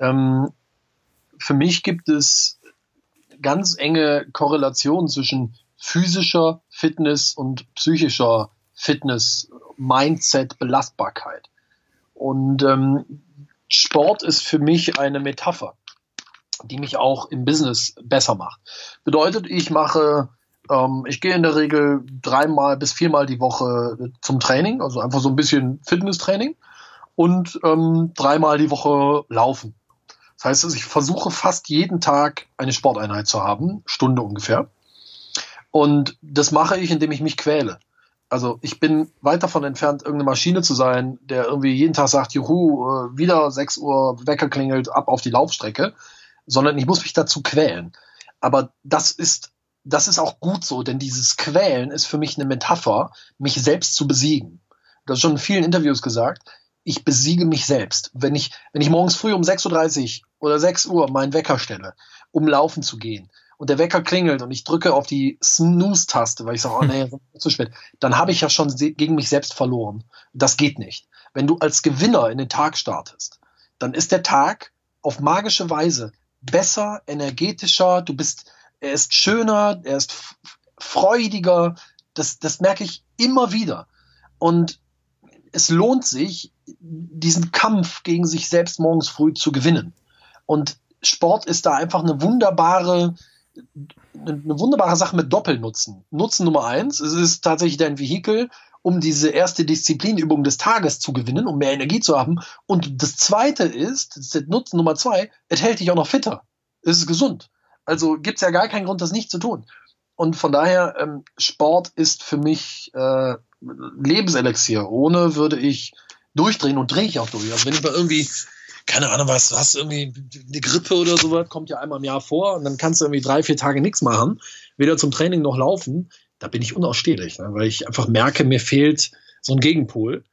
Mhm. 0.00 0.06
Ähm, 0.06 0.52
für 1.38 1.54
mich 1.54 1.82
gibt 1.82 2.08
es 2.08 2.58
ganz 3.42 3.76
enge 3.76 4.26
Korrelationen 4.32 5.08
zwischen 5.08 5.54
physischer 5.76 6.62
Fitness 6.70 7.34
und 7.34 7.72
psychischer 7.74 8.50
Fitness, 8.72 9.50
Mindset, 9.76 10.58
Belastbarkeit. 10.58 11.50
Und 12.14 12.62
ähm, 12.62 13.04
Sport 13.68 14.22
ist 14.22 14.42
für 14.42 14.58
mich 14.58 14.98
eine 14.98 15.20
Metapher, 15.20 15.76
die 16.64 16.78
mich 16.78 16.96
auch 16.96 17.30
im 17.30 17.44
Business 17.44 17.94
besser 18.02 18.34
macht. 18.34 18.60
Bedeutet, 19.04 19.46
ich 19.48 19.70
mache, 19.70 20.30
ähm, 20.70 21.04
ich 21.06 21.20
gehe 21.20 21.34
in 21.34 21.42
der 21.42 21.56
Regel 21.56 22.04
dreimal 22.22 22.76
bis 22.76 22.92
viermal 22.92 23.26
die 23.26 23.40
Woche 23.40 24.12
zum 24.20 24.40
Training, 24.40 24.80
also 24.80 25.00
einfach 25.00 25.20
so 25.20 25.28
ein 25.28 25.36
bisschen 25.36 25.80
Fitnesstraining 25.86 26.56
und 27.14 27.58
ähm, 27.64 28.12
dreimal 28.14 28.58
die 28.58 28.70
Woche 28.70 29.24
laufen. 29.28 29.74
Das 30.36 30.44
heißt, 30.44 30.64
also 30.64 30.76
ich 30.76 30.84
versuche 30.84 31.30
fast 31.30 31.68
jeden 31.68 32.00
Tag 32.00 32.46
eine 32.56 32.72
Sporteinheit 32.72 33.26
zu 33.26 33.42
haben, 33.42 33.82
Stunde 33.86 34.22
ungefähr. 34.22 34.68
Und 35.70 36.18
das 36.22 36.52
mache 36.52 36.78
ich, 36.78 36.90
indem 36.90 37.12
ich 37.12 37.20
mich 37.20 37.36
quäle. 37.36 37.78
Also 38.28 38.58
ich 38.62 38.80
bin 38.80 39.10
weit 39.20 39.42
davon 39.42 39.64
entfernt, 39.64 40.02
irgendeine 40.02 40.30
Maschine 40.30 40.62
zu 40.62 40.74
sein, 40.74 41.18
der 41.22 41.46
irgendwie 41.46 41.72
jeden 41.72 41.92
Tag 41.92 42.08
sagt, 42.08 42.32
juhu, 42.32 42.88
äh, 42.88 43.16
wieder 43.16 43.50
6 43.50 43.78
Uhr 43.78 44.18
Wecker 44.26 44.48
klingelt, 44.48 44.90
ab 44.90 45.08
auf 45.08 45.20
die 45.20 45.30
Laufstrecke, 45.30 45.94
sondern 46.46 46.76
ich 46.78 46.86
muss 46.86 47.02
mich 47.02 47.12
dazu 47.12 47.42
quälen. 47.42 47.92
Aber 48.40 48.72
das 48.82 49.12
ist, 49.12 49.53
das 49.84 50.08
ist 50.08 50.18
auch 50.18 50.40
gut 50.40 50.64
so, 50.64 50.82
denn 50.82 50.98
dieses 50.98 51.36
Quälen 51.36 51.90
ist 51.90 52.06
für 52.06 52.18
mich 52.18 52.36
eine 52.36 52.46
Metapher, 52.46 53.12
mich 53.38 53.62
selbst 53.62 53.94
zu 53.94 54.06
besiegen. 54.06 54.60
Das 55.06 55.18
ist 55.18 55.22
schon 55.22 55.32
in 55.32 55.38
vielen 55.38 55.64
Interviews 55.64 56.02
gesagt. 56.02 56.48
Ich 56.82 57.04
besiege 57.04 57.44
mich 57.44 57.66
selbst. 57.66 58.10
Wenn 58.14 58.34
ich, 58.34 58.50
wenn 58.72 58.82
ich 58.82 58.90
morgens 58.90 59.14
früh 59.14 59.32
um 59.32 59.42
6.30 59.42 60.22
Uhr 60.22 60.48
oder 60.48 60.58
6 60.58 60.86
Uhr 60.86 61.10
meinen 61.10 61.32
Wecker 61.32 61.58
stelle, 61.58 61.94
um 62.30 62.48
laufen 62.48 62.82
zu 62.82 62.96
gehen, 62.96 63.30
und 63.56 63.70
der 63.70 63.78
Wecker 63.78 64.02
klingelt 64.02 64.42
und 64.42 64.50
ich 64.50 64.64
drücke 64.64 64.92
auf 64.92 65.06
die 65.06 65.38
Snooze-Taste, 65.42 66.44
weil 66.44 66.56
ich 66.56 66.62
sage, 66.62 66.74
oh 66.74 66.84
nee, 66.84 67.10
zu 67.38 67.50
spät, 67.50 67.70
dann 68.00 68.16
habe 68.16 68.32
ich 68.32 68.40
ja 68.40 68.50
schon 68.50 68.74
gegen 68.74 69.14
mich 69.14 69.28
selbst 69.28 69.54
verloren. 69.54 70.04
Das 70.32 70.56
geht 70.56 70.78
nicht. 70.78 71.06
Wenn 71.32 71.46
du 71.46 71.56
als 71.58 71.82
Gewinner 71.82 72.30
in 72.30 72.38
den 72.38 72.48
Tag 72.48 72.76
startest, 72.76 73.40
dann 73.78 73.94
ist 73.94 74.12
der 74.12 74.22
Tag 74.22 74.72
auf 75.02 75.20
magische 75.20 75.70
Weise 75.70 76.12
besser, 76.40 77.02
energetischer, 77.06 78.02
du 78.02 78.14
bist, 78.14 78.52
er 78.84 78.92
ist 78.92 79.14
schöner, 79.14 79.80
er 79.84 79.96
ist 79.96 80.14
freudiger. 80.78 81.74
Das, 82.12 82.38
das 82.38 82.60
merke 82.60 82.84
ich 82.84 83.02
immer 83.16 83.52
wieder. 83.52 83.88
Und 84.38 84.78
es 85.52 85.70
lohnt 85.70 86.04
sich, 86.04 86.52
diesen 86.66 87.52
Kampf 87.52 88.02
gegen 88.02 88.26
sich 88.26 88.48
selbst 88.48 88.78
morgens 88.80 89.08
früh 89.08 89.32
zu 89.34 89.52
gewinnen. 89.52 89.94
Und 90.46 90.78
Sport 91.02 91.46
ist 91.46 91.66
da 91.66 91.74
einfach 91.74 92.02
eine 92.02 92.20
wunderbare, 92.22 93.14
eine 94.14 94.58
wunderbare 94.58 94.96
Sache 94.96 95.16
mit 95.16 95.32
Doppelnutzen. 95.32 96.04
Nutzen 96.10 96.44
Nummer 96.44 96.66
eins, 96.66 97.00
es 97.00 97.12
ist 97.12 97.42
tatsächlich 97.42 97.76
dein 97.76 97.98
Vehikel, 97.98 98.50
um 98.82 99.00
diese 99.00 99.30
erste 99.30 99.64
Disziplinübung 99.64 100.44
des 100.44 100.58
Tages 100.58 101.00
zu 101.00 101.12
gewinnen, 101.12 101.46
um 101.46 101.56
mehr 101.58 101.72
Energie 101.72 102.00
zu 102.00 102.18
haben. 102.18 102.40
Und 102.66 103.02
das 103.02 103.16
zweite 103.16 103.64
ist, 103.64 104.16
das 104.16 104.34
ist 104.34 104.48
Nutzen 104.48 104.76
Nummer 104.76 104.94
zwei, 104.94 105.30
es 105.48 105.62
hält 105.62 105.80
dich 105.80 105.90
auch 105.90 105.96
noch 105.96 106.06
fitter. 106.06 106.42
Es 106.82 106.98
ist 106.98 107.06
gesund. 107.06 107.50
Also 107.84 108.18
gibt 108.18 108.38
es 108.38 108.42
ja 108.42 108.50
gar 108.50 108.68
keinen 108.68 108.86
Grund, 108.86 109.00
das 109.00 109.12
nicht 109.12 109.30
zu 109.30 109.38
tun. 109.38 109.66
Und 110.16 110.36
von 110.36 110.52
daher, 110.52 110.94
ähm, 110.98 111.24
Sport 111.38 111.92
ist 111.96 112.22
für 112.22 112.36
mich 112.36 112.90
äh, 112.94 113.34
Lebenselixier. 113.60 114.88
Ohne 114.88 115.34
würde 115.34 115.58
ich 115.58 115.92
durchdrehen 116.34 116.78
und 116.78 116.90
drehe 116.90 117.04
ich 117.04 117.18
auch 117.18 117.30
durch. 117.30 117.50
Also 117.52 117.66
wenn 117.66 117.74
ich 117.74 117.82
mal 117.82 117.92
irgendwie 117.92 118.26
keine 118.86 119.10
Ahnung 119.10 119.28
was, 119.28 119.48
du 119.48 119.56
hast 119.56 119.76
irgendwie 119.76 120.12
eine 120.48 120.60
Grippe 120.60 120.94
oder 120.94 121.16
sowas, 121.16 121.48
kommt 121.48 121.70
ja 121.70 121.78
einmal 121.78 121.98
im 121.98 122.04
Jahr 122.04 122.20
vor 122.20 122.54
und 122.54 122.64
dann 122.64 122.76
kannst 122.76 123.00
du 123.00 123.06
irgendwie 123.06 123.22
drei, 123.22 123.42
vier 123.42 123.56
Tage 123.56 123.80
nichts 123.80 124.02
machen, 124.02 124.40
weder 124.76 124.96
zum 124.96 125.10
Training 125.10 125.42
noch 125.42 125.56
laufen, 125.56 126.10
da 126.38 126.48
bin 126.48 126.62
ich 126.62 126.76
unausstehlich, 126.76 127.38
ne? 127.38 127.48
weil 127.50 127.66
ich 127.66 127.86
einfach 127.86 128.08
merke, 128.08 128.44
mir 128.44 128.60
fehlt 128.60 129.12
so 129.40 129.54
ein 129.54 129.60
Gegenpol. 129.60 130.24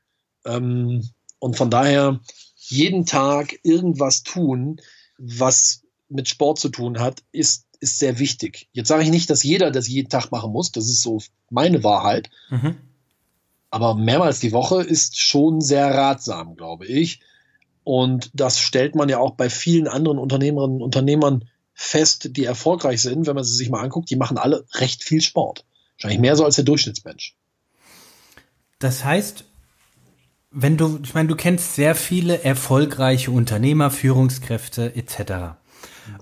Ähm, 0.46 1.10
und 1.39 1.55
von 1.55 1.70
daher 1.70 2.20
jeden 2.55 3.05
Tag 3.05 3.58
irgendwas 3.63 4.24
tun, 4.24 4.81
was 5.17 5.80
mit 6.11 6.27
Sport 6.27 6.59
zu 6.59 6.69
tun 6.69 6.99
hat, 6.99 7.23
ist, 7.31 7.65
ist 7.79 7.99
sehr 7.99 8.19
wichtig. 8.19 8.67
Jetzt 8.73 8.87
sage 8.87 9.03
ich 9.03 9.09
nicht, 9.09 9.29
dass 9.29 9.43
jeder 9.43 9.71
das 9.71 9.87
jeden 9.87 10.09
Tag 10.09 10.31
machen 10.31 10.51
muss, 10.51 10.71
das 10.71 10.85
ist 10.85 11.01
so 11.01 11.21
meine 11.49 11.83
Wahrheit. 11.83 12.29
Mhm. 12.49 12.77
Aber 13.69 13.95
mehrmals 13.95 14.39
die 14.39 14.51
Woche 14.51 14.83
ist 14.83 15.19
schon 15.19 15.61
sehr 15.61 15.93
ratsam, 15.93 16.55
glaube 16.55 16.85
ich. 16.85 17.21
Und 17.83 18.29
das 18.33 18.59
stellt 18.59 18.95
man 18.95 19.09
ja 19.09 19.17
auch 19.17 19.31
bei 19.31 19.49
vielen 19.49 19.87
anderen 19.87 20.19
Unternehmerinnen 20.19 20.77
und 20.77 20.83
Unternehmern 20.83 21.45
fest, 21.73 22.35
die 22.37 22.45
erfolgreich 22.45 23.01
sind, 23.01 23.25
wenn 23.25 23.35
man 23.35 23.43
sie 23.43 23.55
sich 23.55 23.69
mal 23.69 23.81
anguckt, 23.81 24.09
die 24.09 24.15
machen 24.15 24.37
alle 24.37 24.65
recht 24.73 25.03
viel 25.03 25.21
Sport. 25.21 25.65
Wahrscheinlich 25.95 26.19
mehr 26.19 26.35
so 26.35 26.45
als 26.45 26.55
der 26.55 26.65
Durchschnittsmensch. 26.65 27.35
Das 28.79 29.03
heißt, 29.03 29.45
wenn 30.51 30.75
du, 30.75 30.99
ich 31.03 31.13
meine, 31.13 31.29
du 31.29 31.35
kennst 31.35 31.75
sehr 31.75 31.95
viele 31.95 32.43
erfolgreiche 32.43 33.31
Unternehmer, 33.31 33.89
Führungskräfte 33.89 34.95
etc. 34.95 35.55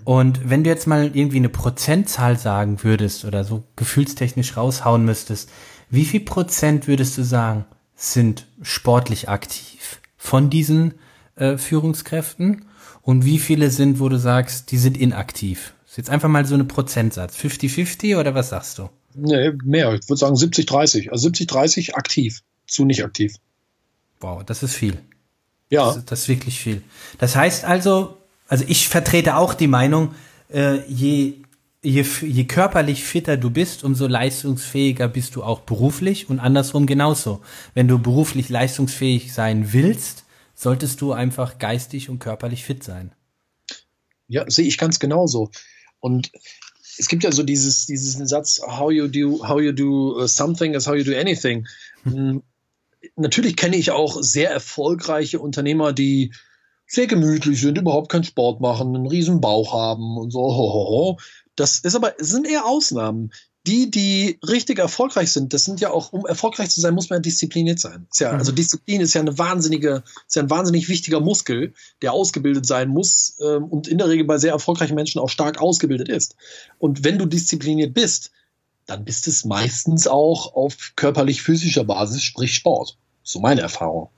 Und 0.04 0.50
wenn 0.50 0.64
du 0.64 0.70
jetzt 0.70 0.88
mal 0.88 1.12
irgendwie 1.14 1.38
eine 1.38 1.50
Prozentzahl 1.50 2.38
sagen 2.38 2.84
würdest 2.84 3.26
oder 3.26 3.44
so 3.44 3.64
gefühlstechnisch 3.76 4.58
raushauen 4.58 5.06
müsstest, 5.06 5.50
wie 5.90 6.06
viel 6.06 6.22
Prozent 6.22 6.88
würdest 6.88 7.18
du 7.18 7.24
sagen, 7.24 7.66
sind 7.96 8.46
sportlich 8.62 9.30
aktiv 9.30 10.00
von 10.18 10.50
diesen 10.50 10.94
äh, 11.36 11.58
Führungskräften 11.58 12.66
und 13.02 13.26
wie 13.26 13.40
viele 13.40 13.72
sind, 13.72 14.00
wo 14.00 14.10
du 14.10 14.18
sagst, 14.18 14.72
die 14.72 14.78
sind 14.78 14.98
inaktiv? 14.98 15.74
Das 15.84 15.94
ist 15.94 15.98
jetzt 15.98 16.10
einfach 16.10 16.30
mal 16.30 16.46
so 16.46 16.54
eine 16.54 16.66
Prozentsatz. 16.66 17.36
50-50 17.36 18.20
oder 18.20 18.36
was 18.36 18.50
sagst 18.50 18.78
du? 18.78 18.90
Nee, 19.16 19.52
mehr. 19.64 19.94
Ich 19.96 20.08
würde 20.08 20.20
sagen 20.20 20.36
70-30. 20.36 21.10
Also 21.10 21.30
70-30 21.30 21.96
aktiv 21.96 22.42
zu 22.68 22.86
nicht 22.86 23.04
aktiv. 23.04 23.36
Wow, 24.20 24.44
das 24.46 24.64
ist 24.64 24.76
viel. 24.76 25.00
Ja. 25.70 25.94
Das, 25.94 26.06
das, 26.06 26.20
ist 26.22 26.28
wirklich 26.28 26.60
viel. 26.60 26.84
Das 27.18 27.36
heißt 27.36 27.66
also, 27.66 28.18
also 28.50 28.66
ich 28.68 28.90
vertrete 28.90 29.36
auch 29.38 29.54
die 29.54 29.68
Meinung, 29.68 30.16
äh, 30.52 30.80
je, 30.88 31.36
je, 31.84 32.04
je 32.22 32.44
körperlich 32.46 33.04
fitter 33.04 33.38
du 33.38 33.52
bist, 33.52 33.84
umso 33.84 34.08
leistungsfähiger 34.08 35.08
bist 35.08 35.36
du 35.36 35.44
auch 35.44 35.62
beruflich 35.62 36.30
und 36.30 36.40
andersrum 36.40 36.88
genauso. 36.88 37.42
Wenn 37.76 37.88
du 37.88 38.00
beruflich 38.00 38.50
leistungsfähig 38.50 39.34
sein 39.34 39.72
willst, 39.72 40.26
solltest 40.56 41.00
du 41.00 41.14
einfach 41.14 41.60
geistig 41.60 42.10
und 42.10 42.20
körperlich 42.20 42.66
fit 42.66 42.84
sein. 42.84 43.12
Ja, 44.28 44.50
sehe 44.50 44.68
ich 44.68 44.78
ganz 44.78 45.00
genauso. 45.00 45.52
Und 46.00 46.32
es 46.98 47.08
gibt 47.08 47.24
ja 47.24 47.32
so 47.32 47.44
dieses, 47.44 47.86
diesen 47.86 48.28
Satz, 48.28 48.60
how 48.62 48.92
you 48.92 49.08
do, 49.08 49.48
how 49.48 49.62
you 49.62 49.72
do 49.72 50.20
uh, 50.20 50.28
something 50.28 50.74
is 50.74 50.88
how 50.88 50.96
you 50.96 51.04
do 51.04 51.18
anything. 51.18 51.68
Hm. 52.04 52.42
Natürlich 53.16 53.56
kenne 53.56 53.78
ich 53.78 53.92
auch 53.92 54.22
sehr 54.22 54.50
erfolgreiche 54.50 55.40
Unternehmer, 55.40 55.94
die 55.94 56.34
sehr 56.90 57.08
gemütlich 57.08 57.62
sind, 57.62 57.78
überhaupt 57.78 58.10
keinen 58.10 58.24
Sport 58.26 58.60
machen, 58.60 58.96
einen 58.96 59.06
riesen 59.06 59.40
Bauch 59.40 59.74
haben 59.74 60.18
und 60.18 60.32
so. 60.32 60.42
Ho, 60.42 61.18
Das 61.56 61.80
ist 61.80 61.96
aber, 61.96 62.14
sind 62.18 62.48
eher 62.48 62.66
Ausnahmen 62.66 63.32
die, 63.68 63.92
die 63.92 64.40
richtig 64.48 64.80
erfolgreich 64.80 65.32
sind, 65.32 65.54
das 65.54 65.66
sind 65.66 65.80
ja 65.82 65.92
auch, 65.92 66.14
um 66.14 66.26
erfolgreich 66.26 66.70
zu 66.70 66.82
sein, 66.82 66.96
muss 66.96 67.10
man 67.10 67.18
ja 67.18 67.22
diszipliniert 67.22 67.80
sein. 67.80 68.08
Ja, 68.18 68.32
mhm. 68.32 68.40
Also 68.40 68.52
Disziplin 68.52 69.02
ist 69.02 69.14
ja 69.14 69.22
eine 69.22 69.38
wahnsinnige, 69.38 70.04
ist 70.28 70.36
ja 70.36 70.44
ein 70.44 70.50
wahnsinnig 70.50 70.88
wichtiger 70.88 71.20
Muskel, 71.20 71.74
der 72.02 72.14
ausgebildet 72.14 72.66
sein 72.66 72.90
muss 72.90 73.38
ähm, 73.42 73.66
und 73.66 73.88
in 73.88 73.98
der 73.98 74.10
Regel 74.10 74.26
bei 74.26 74.38
sehr 74.38 74.54
erfolgreichen 74.54 74.96
Menschen 74.96 75.20
auch 75.20 75.30
stark 75.30 75.62
ausgebildet 75.62 76.10
ist. 76.10 76.36
Und 76.80 77.04
wenn 77.04 77.20
du 77.20 77.26
diszipliniert 77.26 77.94
bist, 77.94 78.32
dann 78.86 79.06
bist 79.06 79.28
es 79.28 79.46
meistens 79.46 80.08
auch 80.08 80.56
auf 80.56 80.94
körperlich-physischer 80.96 81.84
Basis, 81.84 82.24
sprich 82.24 82.56
Sport. 82.56 82.98
So 83.22 83.40
meine 83.40 83.62
Erfahrung. 83.62 84.10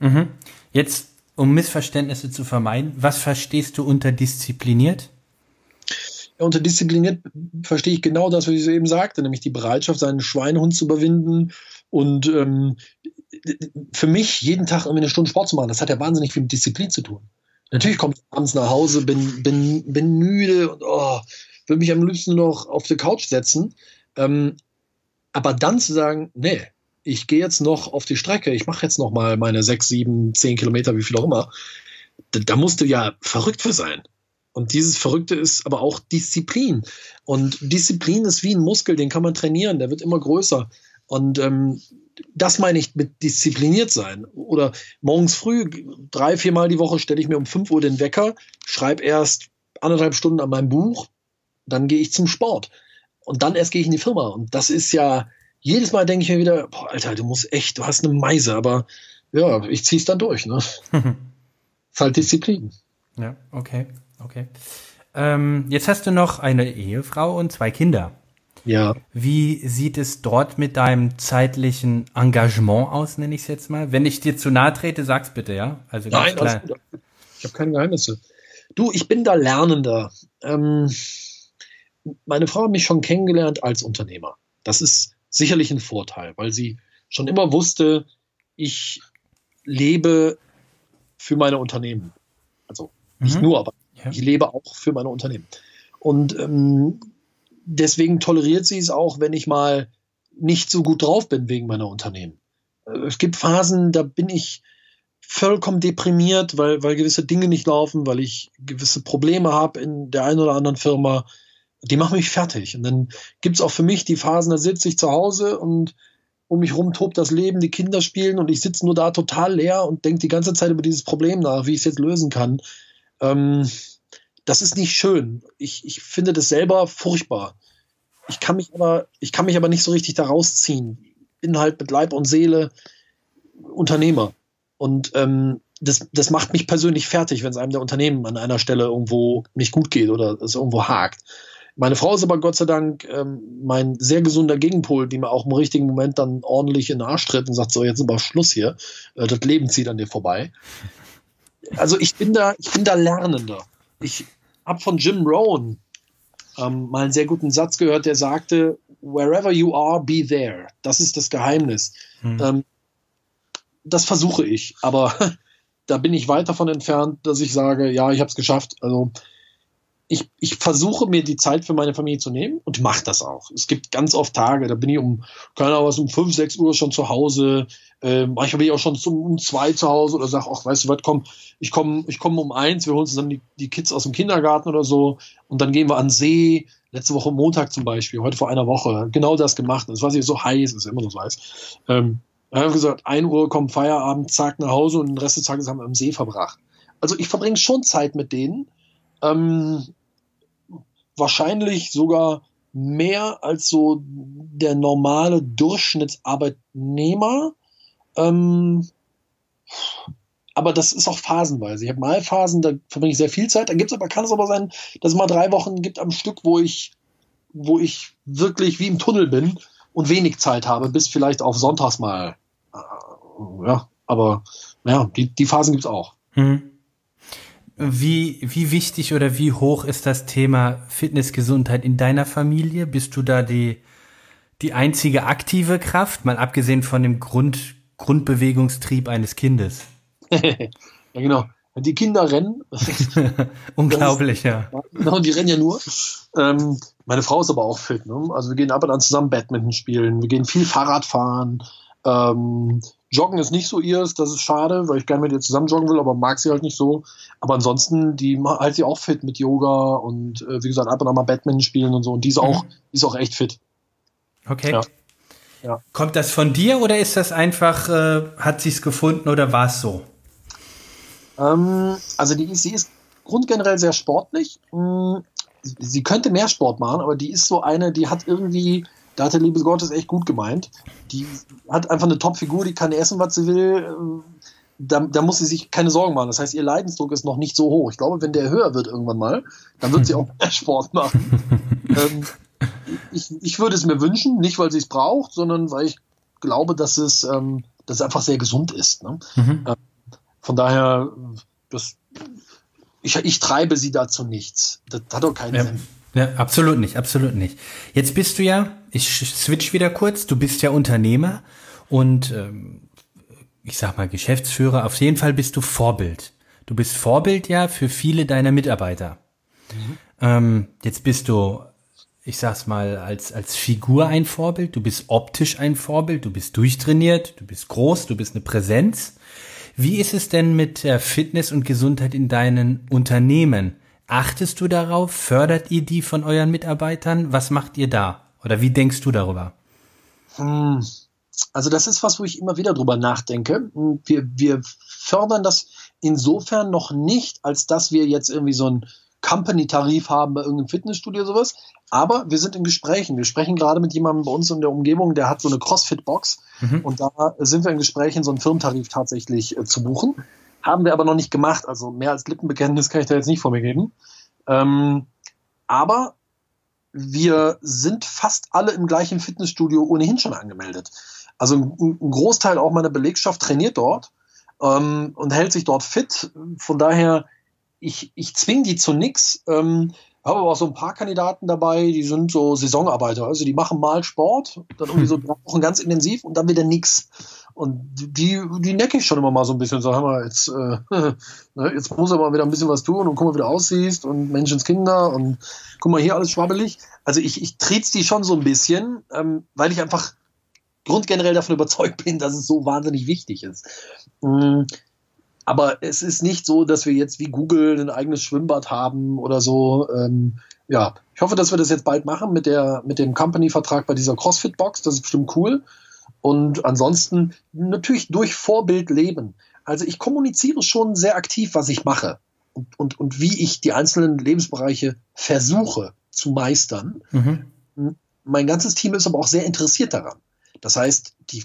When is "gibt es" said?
113.40-113.60, 213.78-213.96, 225.72-225.90